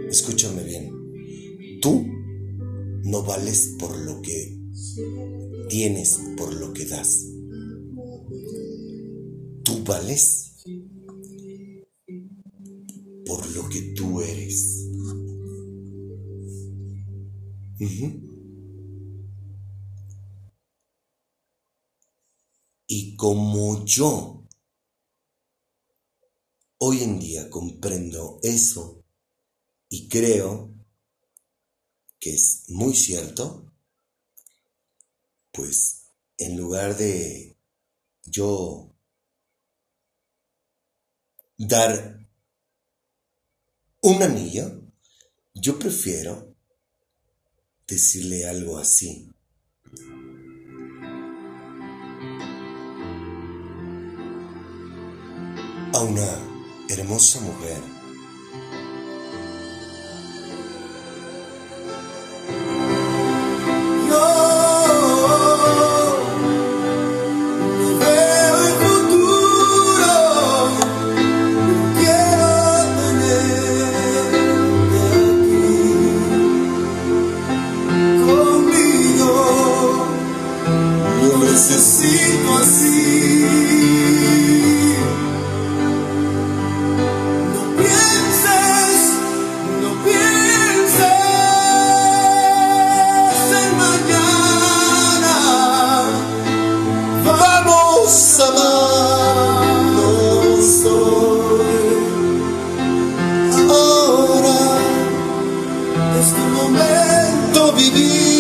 Escúchame 0.10 0.64
bien. 0.64 1.80
Tú 1.82 2.06
no 3.04 3.24
vales 3.24 3.76
por 3.80 3.98
lo 3.98 4.22
que 4.22 4.60
tienes, 5.70 6.20
por 6.38 6.54
lo 6.54 6.74
que 6.74 6.86
das. 6.86 7.26
Tú 9.68 9.84
vales 9.84 10.64
por 13.26 13.46
lo 13.52 13.68
que 13.68 13.82
tú 13.98 14.22
eres. 14.22 14.88
Y 22.88 23.18
como 23.18 23.84
yo 23.84 24.48
hoy 26.78 27.04
en 27.04 27.20
día 27.20 27.50
comprendo 27.50 28.40
eso, 28.44 29.04
y 29.90 30.08
creo 30.08 30.74
que 32.22 32.30
es 32.36 32.70
muy 32.70 32.96
cierto, 32.96 33.74
pues 35.52 36.06
en 36.38 36.56
lugar 36.56 36.96
de 36.96 37.58
yo 38.24 38.97
dar 41.58 42.20
un 44.02 44.22
anillo, 44.22 44.84
yo 45.54 45.80
prefiero 45.80 46.56
decirle 47.88 48.48
algo 48.48 48.78
así. 48.78 49.32
A 55.94 56.02
una 56.02 56.88
hermosa 56.90 57.40
mujer 57.42 57.97
es 106.28 106.34
tu 106.34 106.42
momento 106.42 107.74
vivir. 107.74 108.37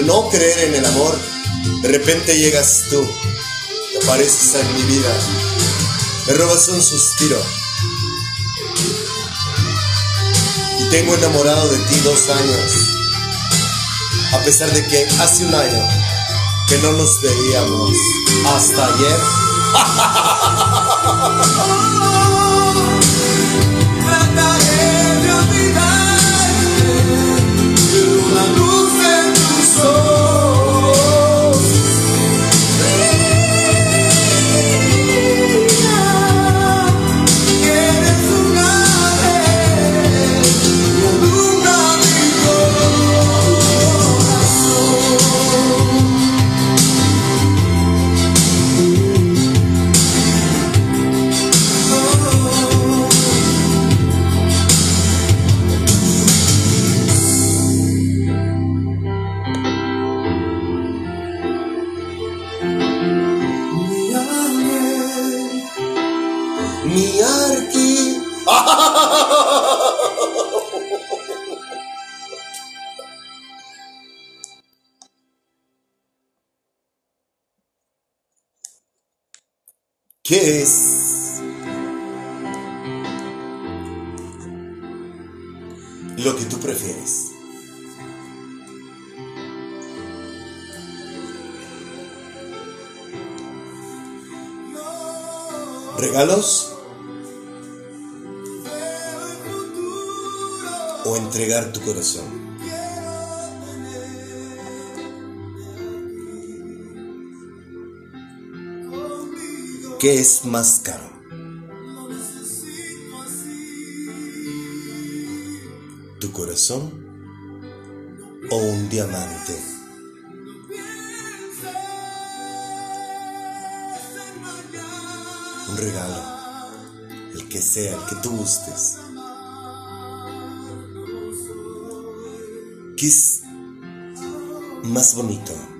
No 0.00 0.28
creer 0.28 0.68
en 0.68 0.74
el 0.76 0.84
amor, 0.86 1.18
de 1.82 1.88
repente 1.88 2.36
llegas 2.36 2.84
tú, 2.90 3.06
te 3.92 4.04
apareces 4.04 4.54
en 4.54 4.74
mi 4.74 4.82
vida, 4.82 5.10
me 6.26 6.32
robas 6.34 6.68
un 6.68 6.82
suspiro. 6.82 7.38
Y 10.80 10.84
tengo 10.90 11.14
enamorado 11.14 11.68
de 11.68 11.78
ti 11.78 12.00
dos 12.00 12.28
años, 12.30 12.72
a 14.32 14.38
pesar 14.44 14.72
de 14.72 14.86
que 14.86 15.06
hace 15.20 15.44
un 15.44 15.54
año 15.54 15.88
que 16.68 16.78
no 16.78 16.92
nos 16.92 17.20
veíamos, 17.20 17.96
hasta 18.46 18.86
ayer. 18.86 19.20
¿Qué 80.32 80.62
es 80.62 81.42
lo 86.16 86.34
que 86.34 86.44
tú 86.46 86.58
prefieres? 86.58 87.32
¿Regalos? 95.98 96.76
¿O 101.04 101.16
entregar 101.18 101.74
tu 101.74 101.82
corazón? 101.82 102.41
¿Qué 110.02 110.18
es 110.18 110.44
más 110.44 110.80
caro? 110.84 111.08
¿Tu 116.18 116.32
corazón 116.32 116.90
o 118.50 118.56
un 118.56 118.88
diamante? 118.88 119.56
Un 125.68 125.76
regalo, 125.76 126.22
el 127.34 127.48
que 127.48 127.62
sea, 127.62 127.94
el 127.94 128.04
que 128.06 128.16
tú 128.24 128.30
gustes. 128.30 128.98
¿Qué 132.96 133.06
es 133.06 133.42
más 134.82 135.14
bonito? 135.14 135.71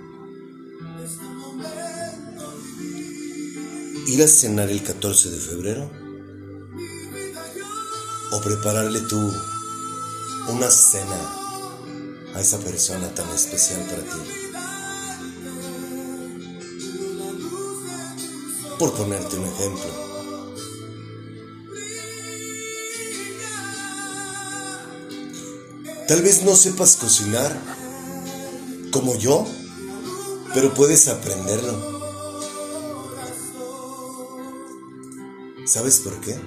¿Ir 4.12 4.22
a 4.22 4.29
cenar 4.29 4.68
el 4.68 4.83
14 4.83 5.31
de 5.31 5.38
febrero? 5.40 5.90
¿O 8.31 8.40
prepararle 8.42 9.01
tú 9.01 9.33
una 10.51 10.70
cena 10.70 11.16
a 12.35 12.40
esa 12.42 12.59
persona 12.59 13.09
tan 13.14 13.27
especial 13.31 13.81
para 13.87 14.03
ti? 14.03 14.18
Por 18.79 18.92
ponerte 18.92 19.38
un 19.38 19.46
ejemplo. 19.46 19.90
Tal 26.07 26.20
vez 26.20 26.42
no 26.42 26.55
sepas 26.55 26.96
cocinar 26.96 27.59
como 28.90 29.16
yo, 29.16 29.46
pero 30.53 30.75
puedes 30.75 31.09
aprenderlo. 31.09 32.02
¿Sabes 35.73 36.01
por 36.01 36.21
qué? 36.21 36.39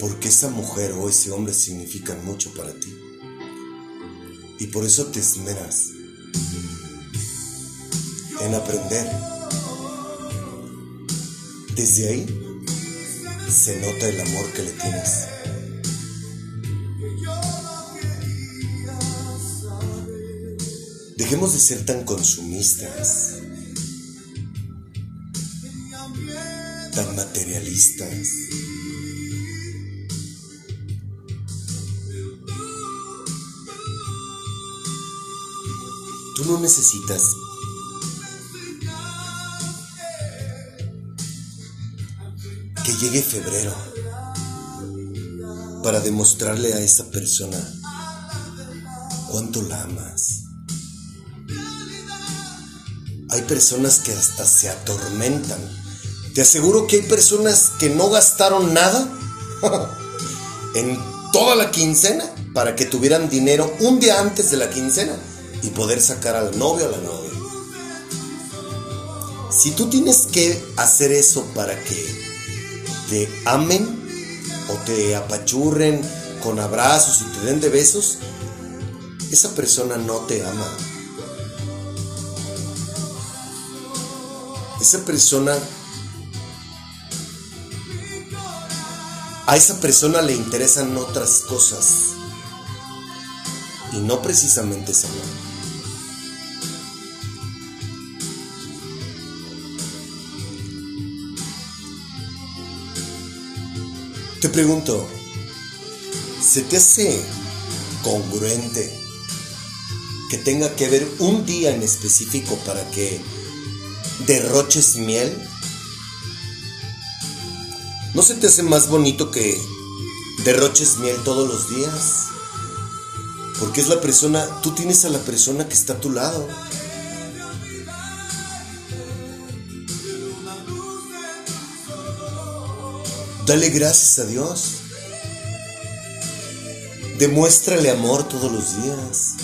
Porque 0.00 0.28
esa 0.28 0.48
mujer 0.48 0.92
o 0.92 1.06
ese 1.06 1.32
hombre 1.32 1.52
significan 1.52 2.24
mucho 2.24 2.54
para 2.54 2.72
ti. 2.72 2.98
Y 4.58 4.68
por 4.68 4.86
eso 4.86 5.04
te 5.08 5.20
esmeras 5.20 5.90
en 8.40 8.54
aprender. 8.54 9.06
Desde 11.76 12.08
ahí 12.08 12.26
se 13.50 13.78
nota 13.82 14.08
el 14.08 14.20
amor 14.22 14.46
que 14.54 14.62
le 14.62 14.70
tienes. 14.70 15.26
Dejemos 21.18 21.52
de 21.52 21.58
ser 21.58 21.84
tan 21.84 22.06
consumistas, 22.06 23.33
tan 26.94 27.16
materialistas. 27.16 28.28
Tú 36.36 36.44
no 36.46 36.60
necesitas 36.60 37.22
que 42.84 42.94
llegue 42.96 43.22
febrero 43.22 43.74
para 45.82 46.00
demostrarle 46.00 46.74
a 46.74 46.80
esa 46.80 47.10
persona 47.10 47.58
cuánto 49.30 49.62
la 49.62 49.82
amas. 49.82 50.44
Hay 53.30 53.42
personas 53.42 53.98
que 53.98 54.12
hasta 54.12 54.46
se 54.46 54.68
atormentan. 54.68 55.83
Te 56.34 56.42
aseguro 56.42 56.86
que 56.86 56.96
hay 56.96 57.02
personas 57.02 57.72
que 57.78 57.90
no 57.90 58.10
gastaron 58.10 58.74
nada 58.74 59.08
en 60.74 60.98
toda 61.32 61.54
la 61.54 61.70
quincena 61.70 62.24
para 62.52 62.74
que 62.74 62.84
tuvieran 62.84 63.28
dinero 63.30 63.72
un 63.80 64.00
día 64.00 64.20
antes 64.20 64.50
de 64.50 64.56
la 64.56 64.68
quincena 64.68 65.16
y 65.62 65.68
poder 65.68 66.00
sacar 66.00 66.36
al 66.36 66.58
novio 66.58 66.86
o 66.86 66.88
a 66.88 66.90
la 66.90 66.98
novia. 66.98 67.30
Si 69.50 69.70
tú 69.70 69.88
tienes 69.88 70.26
que 70.30 70.64
hacer 70.76 71.12
eso 71.12 71.44
para 71.54 71.78
que 71.84 72.24
te 73.08 73.28
amen 73.44 74.04
o 74.68 74.74
te 74.84 75.14
apachurren 75.14 76.00
con 76.42 76.58
abrazos 76.58 77.22
y 77.22 77.32
te 77.32 77.46
den 77.46 77.60
de 77.60 77.68
besos, 77.68 78.18
esa 79.30 79.54
persona 79.54 79.96
no 79.96 80.16
te 80.26 80.44
ama. 80.44 80.68
Esa 84.80 85.04
persona, 85.04 85.56
a 89.46 89.56
esa 89.56 89.80
persona 89.80 90.22
le 90.22 90.34
interesan 90.34 90.96
otras 90.96 91.40
cosas 91.40 92.14
y 93.92 93.98
no 93.98 94.22
precisamente 94.22 94.92
amor. 94.92 95.54
Te 104.40 104.48
pregunto, 104.50 105.08
¿se 106.42 106.62
te 106.62 106.76
hace 106.76 107.18
congruente 108.02 108.94
que 110.28 110.36
tenga 110.38 110.74
que 110.76 110.86
haber 110.86 111.08
un 111.18 111.46
día 111.46 111.74
en 111.74 111.82
específico 111.82 112.56
para 112.66 112.90
que 112.90 113.20
derroches 114.26 114.96
miel? 114.96 115.34
¿No 118.14 118.22
se 118.22 118.36
te 118.36 118.46
hace 118.46 118.62
más 118.62 118.88
bonito 118.88 119.32
que 119.32 119.60
derroches 120.44 120.98
miel 120.98 121.16
todos 121.24 121.48
los 121.48 121.68
días? 121.68 122.26
Porque 123.58 123.80
es 123.80 123.88
la 123.88 124.00
persona, 124.00 124.46
tú 124.62 124.72
tienes 124.72 125.04
a 125.04 125.08
la 125.08 125.18
persona 125.18 125.66
que 125.66 125.74
está 125.74 125.94
a 125.94 126.00
tu 126.00 126.10
lado. 126.10 126.46
Dale 133.46 133.70
gracias 133.70 134.20
a 134.20 134.26
Dios. 134.26 134.64
Demuéstrale 137.18 137.90
amor 137.90 138.28
todos 138.28 138.52
los 138.52 138.80
días. 138.80 139.34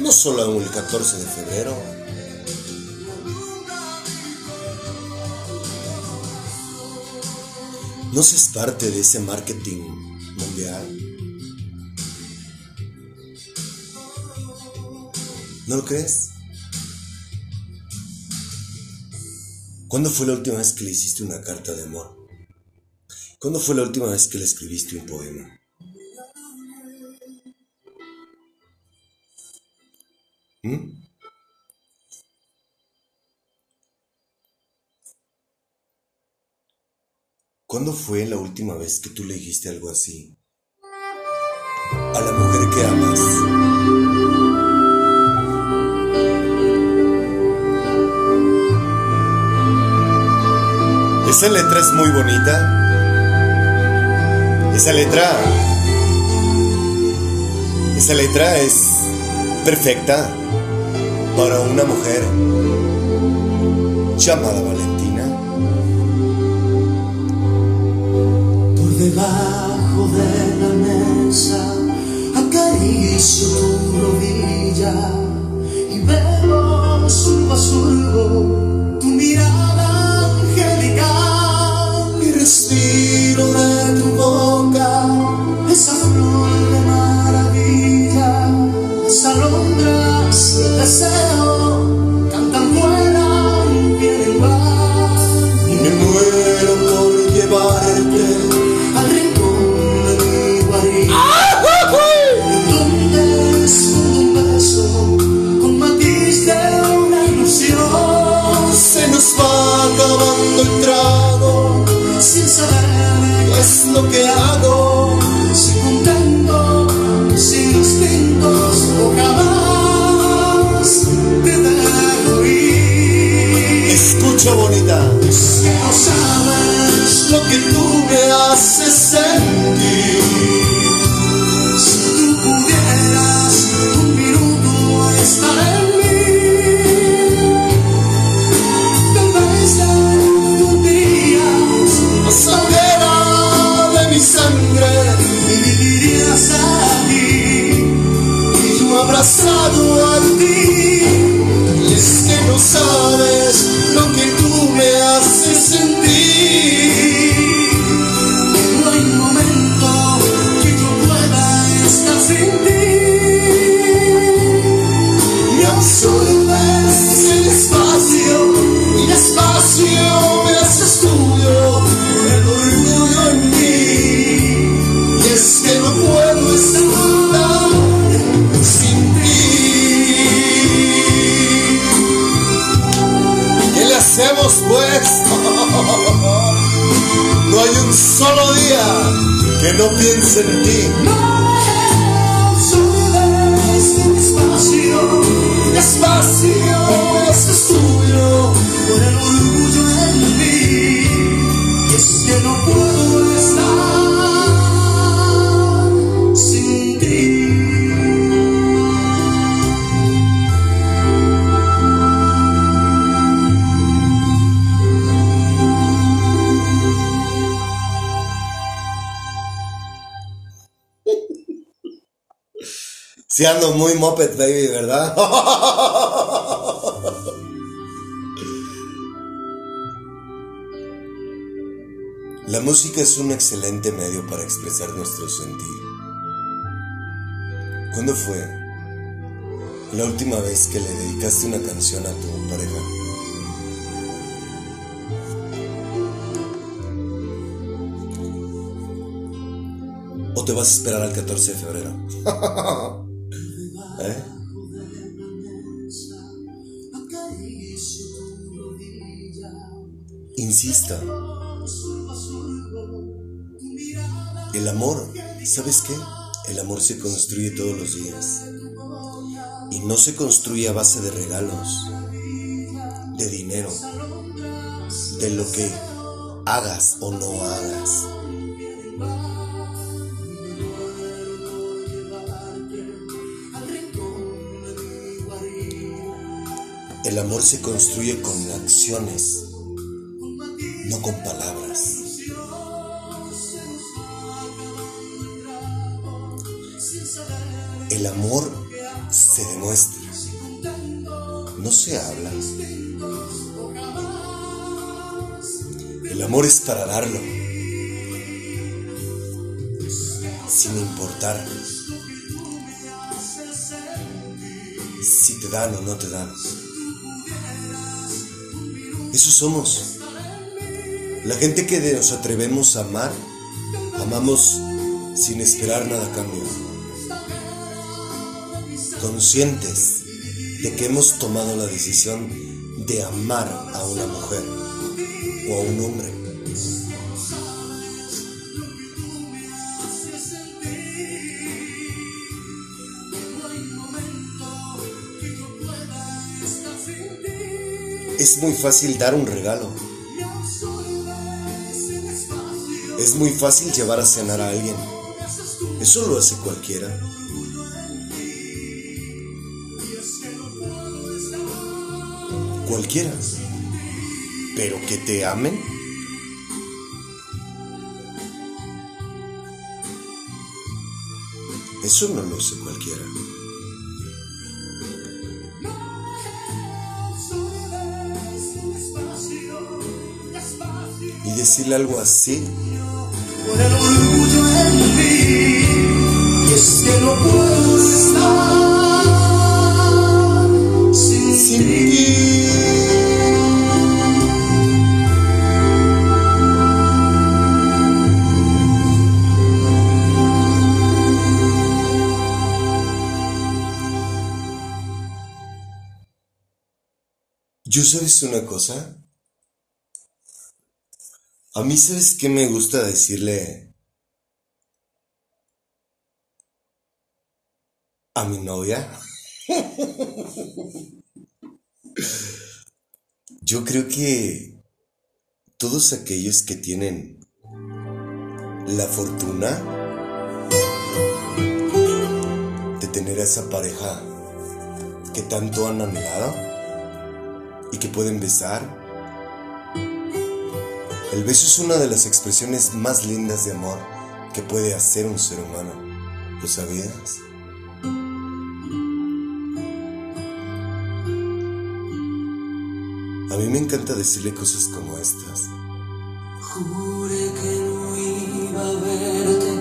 No 0.00 0.12
solo 0.12 0.60
el 0.60 0.70
14 0.70 1.18
de 1.18 1.26
febrero. 1.26 1.95
No 8.16 8.22
seas 8.22 8.48
parte 8.48 8.90
de 8.90 9.00
ese 9.00 9.20
marketing 9.20 9.82
mundial. 10.38 10.86
¿No 15.66 15.76
lo 15.76 15.84
crees? 15.84 16.30
¿Cuándo 19.86 20.08
fue 20.08 20.26
la 20.28 20.32
última 20.32 20.56
vez 20.56 20.72
que 20.72 20.84
le 20.84 20.92
hiciste 20.92 21.24
una 21.24 21.42
carta 21.42 21.74
de 21.74 21.82
amor? 21.82 22.16
¿Cuándo 23.38 23.60
fue 23.60 23.74
la 23.74 23.82
última 23.82 24.06
vez 24.06 24.28
que 24.28 24.38
le 24.38 24.44
escribiste 24.44 24.96
un 24.96 25.04
poema? 25.04 25.60
¿Mm? 30.62 30.95
¿Cuándo 37.68 37.92
fue 37.92 38.24
la 38.26 38.36
última 38.36 38.74
vez 38.74 39.00
que 39.00 39.10
tú 39.10 39.24
le 39.24 39.34
dijiste 39.34 39.68
algo 39.68 39.90
así 39.90 40.38
a 42.14 42.20
la 42.20 42.30
mujer 42.30 42.70
que 42.70 42.84
amas? 42.86 43.20
Esa 51.28 51.48
letra 51.48 51.80
es 51.80 51.92
muy 51.94 52.08
bonita. 52.10 52.72
Esa 54.72 54.92
letra. 54.92 55.36
Esa 57.96 58.14
letra 58.14 58.58
es 58.58 58.78
perfecta 59.64 60.32
para 61.36 61.58
una 61.62 61.82
mujer 61.82 62.22
llamada 64.18 64.62
Valentina. 64.62 64.95
Debajo 69.10 70.08
de 70.18 70.30
la 70.60 70.70
mesa 70.86 71.62
acaricio 72.34 73.48
tu 73.48 73.98
rodilla 74.02 74.94
y 75.94 75.98
veo 76.00 77.08
surbo 77.08 77.52
a 77.54 78.98
tu 78.98 79.06
mirada 79.06 79.88
angelical 80.42 82.16
y 82.20 82.32
respiro 82.32 83.46
de 83.58 84.00
tu 84.00 84.08
boca 84.16 84.90
esa 85.70 85.94
flor 85.94 86.50
de 86.72 86.80
maravilla 86.90 88.50
las 89.04 89.24
alondras 89.24 90.58
del 90.58 90.78
deseo 90.78 91.25
que 189.66 189.72
no 189.78 189.88
piense 189.96 190.40
en 190.40 190.62
ti. 190.62 190.80
Despacio, 194.12 195.20
despacio, 195.72 196.78
esto 197.30 197.52
es 197.52 197.68
tuyo, 197.68 198.52
por 198.88 199.02
el 199.02 199.16
orgullo 199.16 199.84
en 200.04 200.38
mí. 200.38 201.94
Es 201.96 202.24
que 202.26 202.40
no 202.42 202.64
puedo 202.64 203.36
estar 203.36 204.05
Si 223.36 223.44
ando 223.44 223.72
muy 223.72 223.94
moped, 223.96 224.38
baby, 224.38 224.68
¿verdad? 224.68 225.14
La 232.46 232.60
música 232.62 233.02
es 233.02 233.18
un 233.18 233.32
excelente 233.32 233.92
medio 233.92 234.26
para 234.26 234.42
expresar 234.42 234.88
nuestro 234.94 235.28
sentir. 235.28 235.68
¿Cuándo 237.92 238.14
fue 238.14 238.42
la 239.92 240.06
última 240.06 240.36
vez 240.40 240.68
que 240.68 240.80
le 240.80 240.88
dedicaste 240.88 241.48
una 241.48 241.60
canción 241.60 242.06
a 242.06 242.12
tu 242.12 242.48
pareja? 242.48 242.80
¿O 250.34 250.42
te 250.42 250.52
vas 250.54 250.68
a 250.68 250.72
esperar 250.72 251.02
al 251.02 251.12
14 251.12 251.52
de 251.52 251.58
febrero? 251.58 251.92
El 264.52 264.68
amor, 264.68 265.12
¿sabes 265.44 265.82
qué? 265.82 265.94
El 266.50 266.58
amor 266.58 266.80
se 266.80 266.98
construye 266.98 267.50
todos 267.50 267.78
los 267.78 267.94
días. 267.94 268.42
Y 269.70 269.78
no 269.80 269.96
se 269.96 270.16
construye 270.16 270.68
a 270.68 270.72
base 270.72 271.00
de 271.02 271.12
regalos, 271.12 271.86
de 273.16 273.28
dinero, 273.28 273.70
de 275.20 275.30
lo 275.30 275.50
que 275.52 275.70
hagas 276.46 276.96
o 277.00 277.12
no 277.12 277.42
hagas. 277.42 278.06
El 287.04 287.18
amor 287.20 287.40
se 287.42 287.60
construye 287.60 288.20
con 288.20 288.34
acciones, 288.62 289.45
no 290.88 291.02
con 291.02 291.14
palabras. 291.22 291.96
El 297.90 298.06
amor 298.06 298.50
se 299.10 299.44
demuestra, 299.44 300.02
no 301.58 301.72
se 301.72 301.98
habla. 301.98 302.32
El 306.10 306.22
amor 306.22 306.46
es 306.46 306.60
para 306.60 306.86
darlo, 306.86 307.20
sin 310.48 310.78
importar 310.78 311.46
si 315.02 315.38
te 315.40 315.48
dan 315.48 315.74
o 315.74 315.80
no 315.82 315.96
te 315.96 316.08
dan. 316.08 316.32
Eso 319.12 319.30
somos. 319.30 319.85
La 321.26 321.34
gente 321.34 321.66
que 321.66 321.80
nos 321.92 322.12
atrevemos 322.12 322.76
a 322.76 322.82
amar, 322.82 323.12
amamos 323.98 324.60
sin 325.16 325.40
esperar 325.40 325.84
nada 325.88 326.06
a 326.06 326.12
cambio. 326.14 326.44
Conscientes 329.00 330.04
de 330.62 330.76
que 330.76 330.86
hemos 330.86 331.18
tomado 331.18 331.56
la 331.56 331.66
decisión 331.66 332.30
de 332.86 333.02
amar 333.02 333.48
a 333.74 333.84
una 333.86 334.06
mujer 334.06 334.44
o 335.50 335.54
a 335.54 335.60
un 335.62 335.84
hombre. 335.84 336.14
Es 348.16 348.38
muy 348.38 348.52
fácil 348.52 348.96
dar 348.96 349.16
un 349.16 349.26
regalo. 349.26 349.85
Muy 353.16 353.30
fácil 353.30 353.72
llevar 353.72 354.00
a 354.00 354.06
cenar 354.06 354.40
a 354.40 354.50
alguien. 354.50 354.76
Eso 355.80 356.06
lo 356.06 356.18
hace 356.18 356.36
cualquiera. 356.36 357.00
Cualquiera. 362.68 363.12
Pero 364.54 364.80
que 364.86 364.98
te 364.98 365.24
amen. 365.24 365.60
Eso 371.84 372.08
no 372.08 372.22
lo 372.22 372.36
hace 372.36 372.56
cualquiera. 372.58 373.02
Y 381.24 381.30
decirle 381.36 381.74
algo 381.74 381.98
así 382.00 382.42
por 383.46 383.60
el 383.60 383.72
orgullo 383.72 384.42
en 384.60 384.74
mí. 384.96 385.16
Y 386.48 386.52
es 386.54 386.82
que 386.84 387.00
no 387.00 387.12
puedo 387.22 387.78
estar 387.78 389.04
sin, 390.94 391.36
sin. 391.36 391.86
Yo 407.68 407.84
sabes 407.84 408.22
una 408.22 408.46
cosa, 408.46 408.95
a 411.56 411.64
mí 411.64 411.74
sabes 411.78 412.16
qué 412.20 412.28
me 412.28 412.46
gusta 412.48 412.84
decirle 412.84 413.74
a 418.14 418.26
mi 418.26 418.36
novia. 418.40 418.86
Yo 423.40 423.64
creo 423.64 423.88
que 423.88 424.62
todos 425.56 425.94
aquellos 425.94 426.42
que 426.42 426.56
tienen 426.56 427.26
la 428.66 428.86
fortuna 428.86 429.48
de 432.80 432.86
tener 432.88 433.18
a 433.18 433.24
esa 433.24 433.48
pareja 433.48 434.02
que 435.14 435.22
tanto 435.22 435.66
han 435.66 435.80
anhelado 435.80 436.34
y 437.72 437.78
que 437.78 437.88
pueden 437.88 438.20
besar, 438.20 438.85
el 441.12 441.24
beso 441.24 441.46
es 441.46 441.58
una 441.58 441.76
de 441.76 441.88
las 441.88 442.06
expresiones 442.06 442.74
más 442.74 443.06
lindas 443.06 443.44
de 443.44 443.52
amor 443.52 443.78
que 444.34 444.42
puede 444.42 444.74
hacer 444.74 445.06
un 445.06 445.18
ser 445.18 445.38
humano. 445.40 445.72
¿Lo 446.40 446.48
sabías? 446.48 447.20
A 453.30 453.38
mí 453.38 453.48
me 453.50 453.58
encanta 453.58 453.94
decirle 453.94 454.34
cosas 454.34 454.68
como 454.68 454.98
estas. 454.98 455.44
Juré 456.40 457.32
que 457.40 457.60
no 457.60 457.96
iba 457.96 458.60
a 458.60 458.72
verte, 458.80 459.52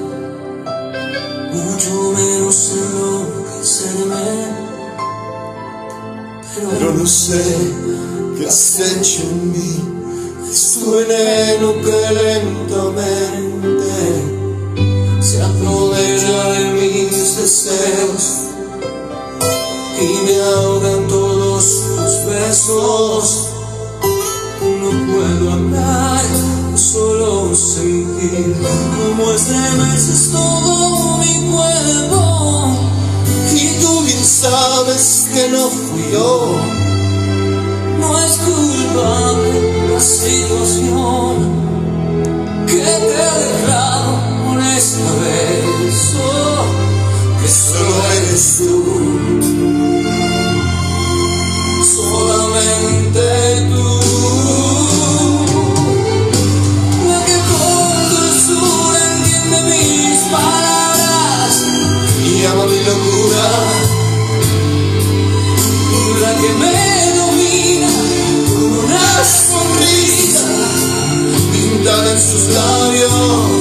mucho 1.54 2.14
menos 2.14 2.72
enloquecerme. 2.72 4.26
Pero, 6.56 6.94
no 6.94 7.06
sé 7.06 7.44
qué 8.38 8.48
has 8.48 8.80
hecho 8.80 9.24
en 9.24 9.52
mí. 9.52 9.85
Veneno 10.56 11.74
que 11.82 12.00
lentamente 12.14 13.04
se 15.20 15.42
aprovecha 15.42 16.44
de 16.54 16.66
mis 16.76 17.12
deseos 17.12 18.24
y 20.00 20.08
me 20.26 20.42
ahogan 20.42 21.08
todos 21.10 21.66
tus 21.66 22.14
besos. 22.32 23.50
No 24.64 24.90
puedo 25.12 25.52
hablar, 25.52 26.24
solo 26.78 27.54
sentir 27.54 28.56
como 28.96 29.32
estremeces 29.34 30.32
todo 30.32 31.18
mi 31.18 31.52
cuerpo. 31.52 32.78
Y 33.54 33.82
tú 33.82 34.04
bien 34.04 34.24
sabes 34.24 35.28
que 35.34 35.50
no 35.50 35.70
fui 35.70 36.12
yo. 36.14 36.56
No 38.00 38.24
es 38.24 38.38
culpable 38.38 39.45
situación 40.00 41.36
que 42.68 42.76
te 42.76 43.22
ha 43.22 43.38
dejado 43.38 44.12
por 44.46 44.60
esta. 44.62 45.06
Oh, 46.18 46.66
que 47.42 47.48
solo 47.48 47.96
eres 48.18 48.58
tú. 48.58 48.78
Solamente 51.96 53.26
tú. 53.70 53.90
La 57.08 57.20
que 57.26 57.38
con 57.50 57.94
dulzura 58.10 59.00
entiende 59.18 59.58
mis 59.70 60.20
palabras 60.32 61.54
Y 62.26 62.46
ama 62.46 62.66
mi 62.66 62.80
locura. 62.84 63.46
la 66.22 66.32
que 66.42 66.50
me 66.54 66.75
Pintada 71.86 72.12
en 72.14 72.20
sus 72.20 72.48
labios. 72.48 73.55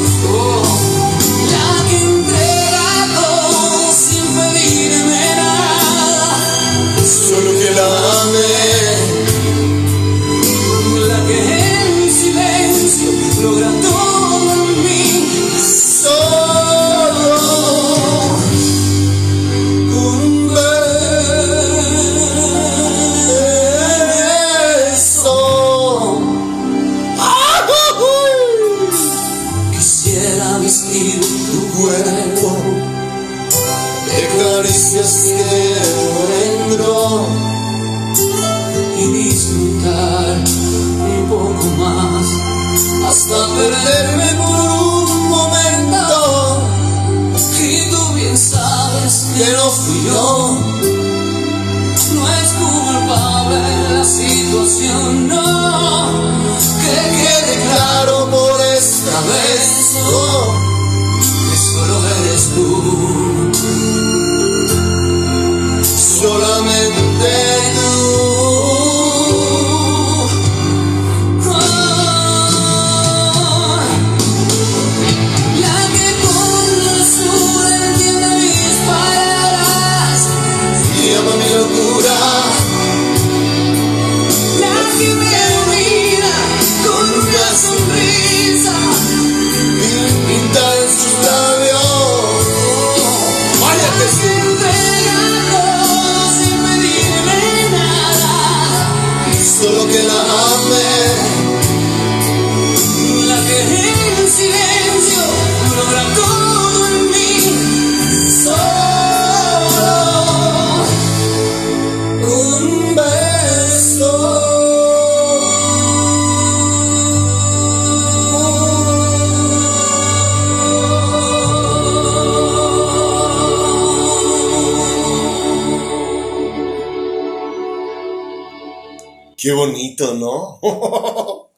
Qué 129.44 129.52
bonito, 129.52 130.14
¿no? 130.14 130.58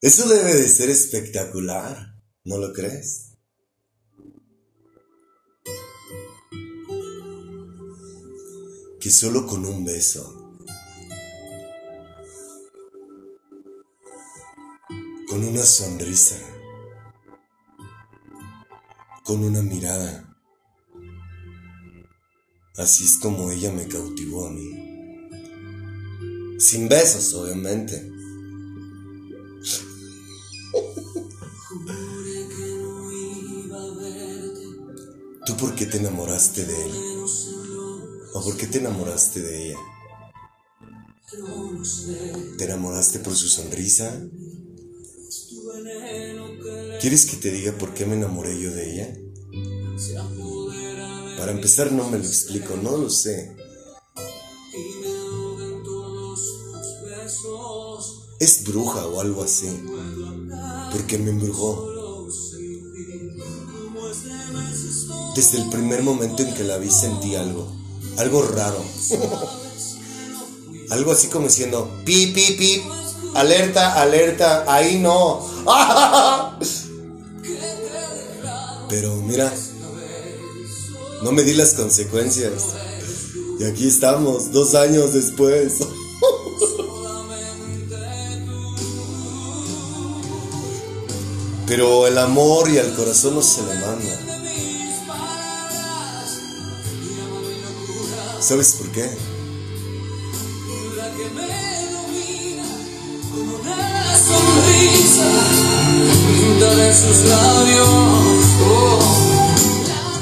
Eso 0.00 0.26
debe 0.26 0.54
de 0.54 0.66
ser 0.66 0.88
espectacular, 0.88 2.14
¿no 2.44 2.56
lo 2.56 2.72
crees? 2.72 3.36
Que 8.98 9.10
solo 9.10 9.46
con 9.46 9.66
un 9.66 9.84
beso, 9.84 10.56
con 15.28 15.44
una 15.44 15.64
sonrisa, 15.64 16.38
con 19.22 19.44
una 19.44 19.60
mirada, 19.60 20.34
así 22.78 23.04
es 23.04 23.18
como 23.20 23.50
ella 23.50 23.70
me 23.70 23.86
cautivó 23.86 24.46
a 24.46 24.50
mí. 24.50 24.93
Sin 26.64 26.88
besos, 26.88 27.34
obviamente. 27.34 28.10
¿Tú 35.44 35.56
por 35.58 35.74
qué 35.74 35.84
te 35.84 35.98
enamoraste 35.98 36.64
de 36.64 36.86
él? 36.86 36.92
¿O 38.32 38.42
por 38.42 38.56
qué 38.56 38.66
te 38.66 38.78
enamoraste 38.78 39.42
de 39.42 39.66
ella? 39.66 39.78
¿Te 42.56 42.64
enamoraste 42.64 43.18
por 43.18 43.34
su 43.34 43.48
sonrisa? 43.48 44.26
¿Quieres 46.98 47.26
que 47.26 47.36
te 47.36 47.50
diga 47.50 47.72
por 47.72 47.92
qué 47.92 48.06
me 48.06 48.14
enamoré 48.14 48.58
yo 48.58 48.72
de 48.72 48.90
ella? 48.90 49.14
Para 51.36 51.52
empezar 51.52 51.92
no 51.92 52.08
me 52.08 52.16
lo 52.16 52.24
explico, 52.24 52.74
no 52.76 52.96
lo 52.96 53.10
sé. 53.10 53.54
Es 58.40 58.64
bruja 58.64 59.06
o 59.06 59.20
algo 59.20 59.42
así. 59.44 59.68
Porque 60.92 61.18
me 61.18 61.30
embrujó. 61.30 61.90
Desde 65.34 65.58
el 65.58 65.68
primer 65.70 66.02
momento 66.02 66.42
en 66.42 66.54
que 66.54 66.64
la 66.64 66.78
vi 66.78 66.90
sentí 66.90 67.34
algo. 67.34 67.66
Algo 68.18 68.42
raro. 68.42 68.82
algo 70.90 71.12
así 71.12 71.28
como 71.28 71.48
diciendo, 71.48 71.90
pi, 72.04 72.28
pi, 72.28 72.52
pi. 72.52 72.82
Alerta, 73.34 74.00
alerta, 74.00 74.64
ahí 74.72 74.98
no. 74.98 75.40
Pero 78.88 79.16
mira, 79.16 79.52
no 81.22 81.32
me 81.32 81.42
di 81.42 81.54
las 81.54 81.72
consecuencias. 81.74 82.52
Y 83.58 83.64
aquí 83.64 83.88
estamos, 83.88 84.52
dos 84.52 84.74
años 84.74 85.12
después. 85.12 85.78
Pero 91.66 92.06
el 92.06 92.18
amor 92.18 92.68
y 92.68 92.76
el 92.76 92.94
corazón 92.94 93.36
no 93.36 93.42
se 93.42 93.62
le 93.62 93.74
manda. 93.74 94.20
¿Sabes 98.40 98.74
por 98.74 98.90
qué? 98.90 99.08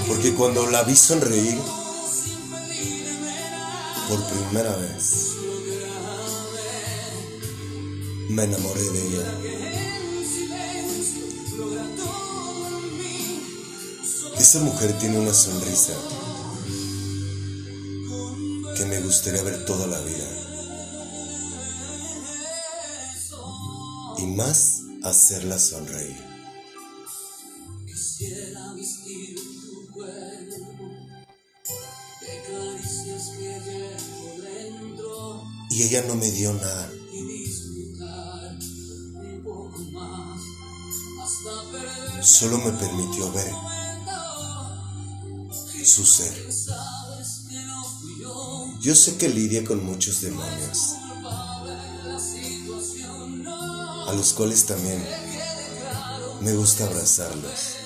Porque 0.08 0.34
cuando 0.34 0.70
la 0.70 0.84
vi 0.84 0.94
sonreír 0.94 1.58
por 4.08 4.22
primera 4.24 4.76
vez, 4.76 5.34
me 8.28 8.44
enamoré 8.44 8.82
de 8.82 9.06
ella. 9.08 9.91
Esa 14.42 14.58
mujer 14.58 14.92
tiene 14.98 15.20
una 15.20 15.32
sonrisa 15.32 15.92
que 18.76 18.84
me 18.86 19.00
gustaría 19.00 19.40
ver 19.40 19.64
toda 19.64 19.86
la 19.86 20.00
vida. 20.00 20.28
Y 24.18 24.26
más 24.34 24.80
hacerla 25.04 25.60
sonreír. 25.60 26.16
Y 35.70 35.82
ella 35.84 36.02
no 36.08 36.16
me 36.16 36.28
dio 36.32 36.52
nada. 36.54 36.90
Solo 42.20 42.58
me 42.58 42.72
permitió 42.72 43.30
ver 43.30 43.71
su 45.84 46.04
ser. 46.04 46.48
yo 48.80 48.94
sé 48.94 49.16
que 49.16 49.28
lidia 49.28 49.64
con 49.64 49.84
muchos 49.84 50.20
demonios, 50.20 50.94
a 54.06 54.12
los 54.14 54.32
cuales 54.32 54.64
también 54.66 55.04
me 56.40 56.52
gusta 56.54 56.84
abrazarlos. 56.84 57.76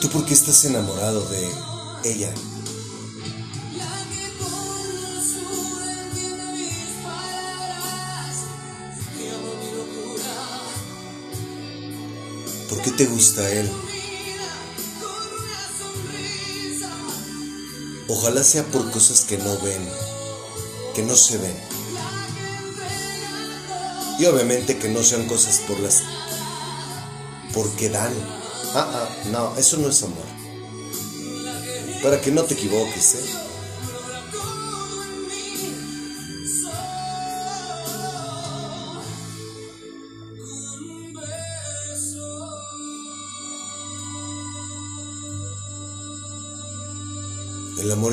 ¿Tú 0.00 0.10
por 0.10 0.26
qué 0.26 0.34
estás 0.34 0.64
enamorado 0.66 1.26
de 1.30 1.50
ella? 2.04 2.34
Te 12.96 13.06
gusta 13.06 13.50
él? 13.50 13.70
Ojalá 18.08 18.44
sea 18.44 18.64
por 18.64 18.90
cosas 18.90 19.22
que 19.22 19.36
no 19.38 19.58
ven, 19.60 19.88
que 20.94 21.02
no 21.02 21.16
se 21.16 21.38
ven. 21.38 21.56
Y 24.18 24.26
obviamente 24.26 24.78
que 24.78 24.88
no 24.88 25.02
sean 25.02 25.26
cosas 25.26 25.58
por 25.66 25.80
las... 25.80 26.02
porque 27.52 27.88
dan. 27.88 28.12
Ah, 28.74 28.88
ah, 28.92 29.08
no, 29.30 29.56
eso 29.56 29.76
no 29.78 29.88
es 29.88 30.02
amor. 30.02 30.24
Para 32.02 32.20
que 32.20 32.30
no 32.30 32.44
te 32.44 32.54
equivoques, 32.54 33.14
¿eh? 33.14 33.43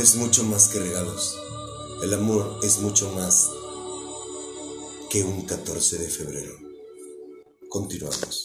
Es 0.02 0.16
mucho 0.16 0.44
más 0.44 0.68
que 0.70 0.80
regalos. 0.80 1.38
El 2.02 2.16
amor 2.16 2.60
es 2.64 2.80
mucho 2.80 3.12
más 3.12 3.52
que 5.12 5.24
un 5.24 5.46
14 5.46 6.00
de 6.00 6.10
febrero. 6.10 6.58
Continuamos. 7.70 8.41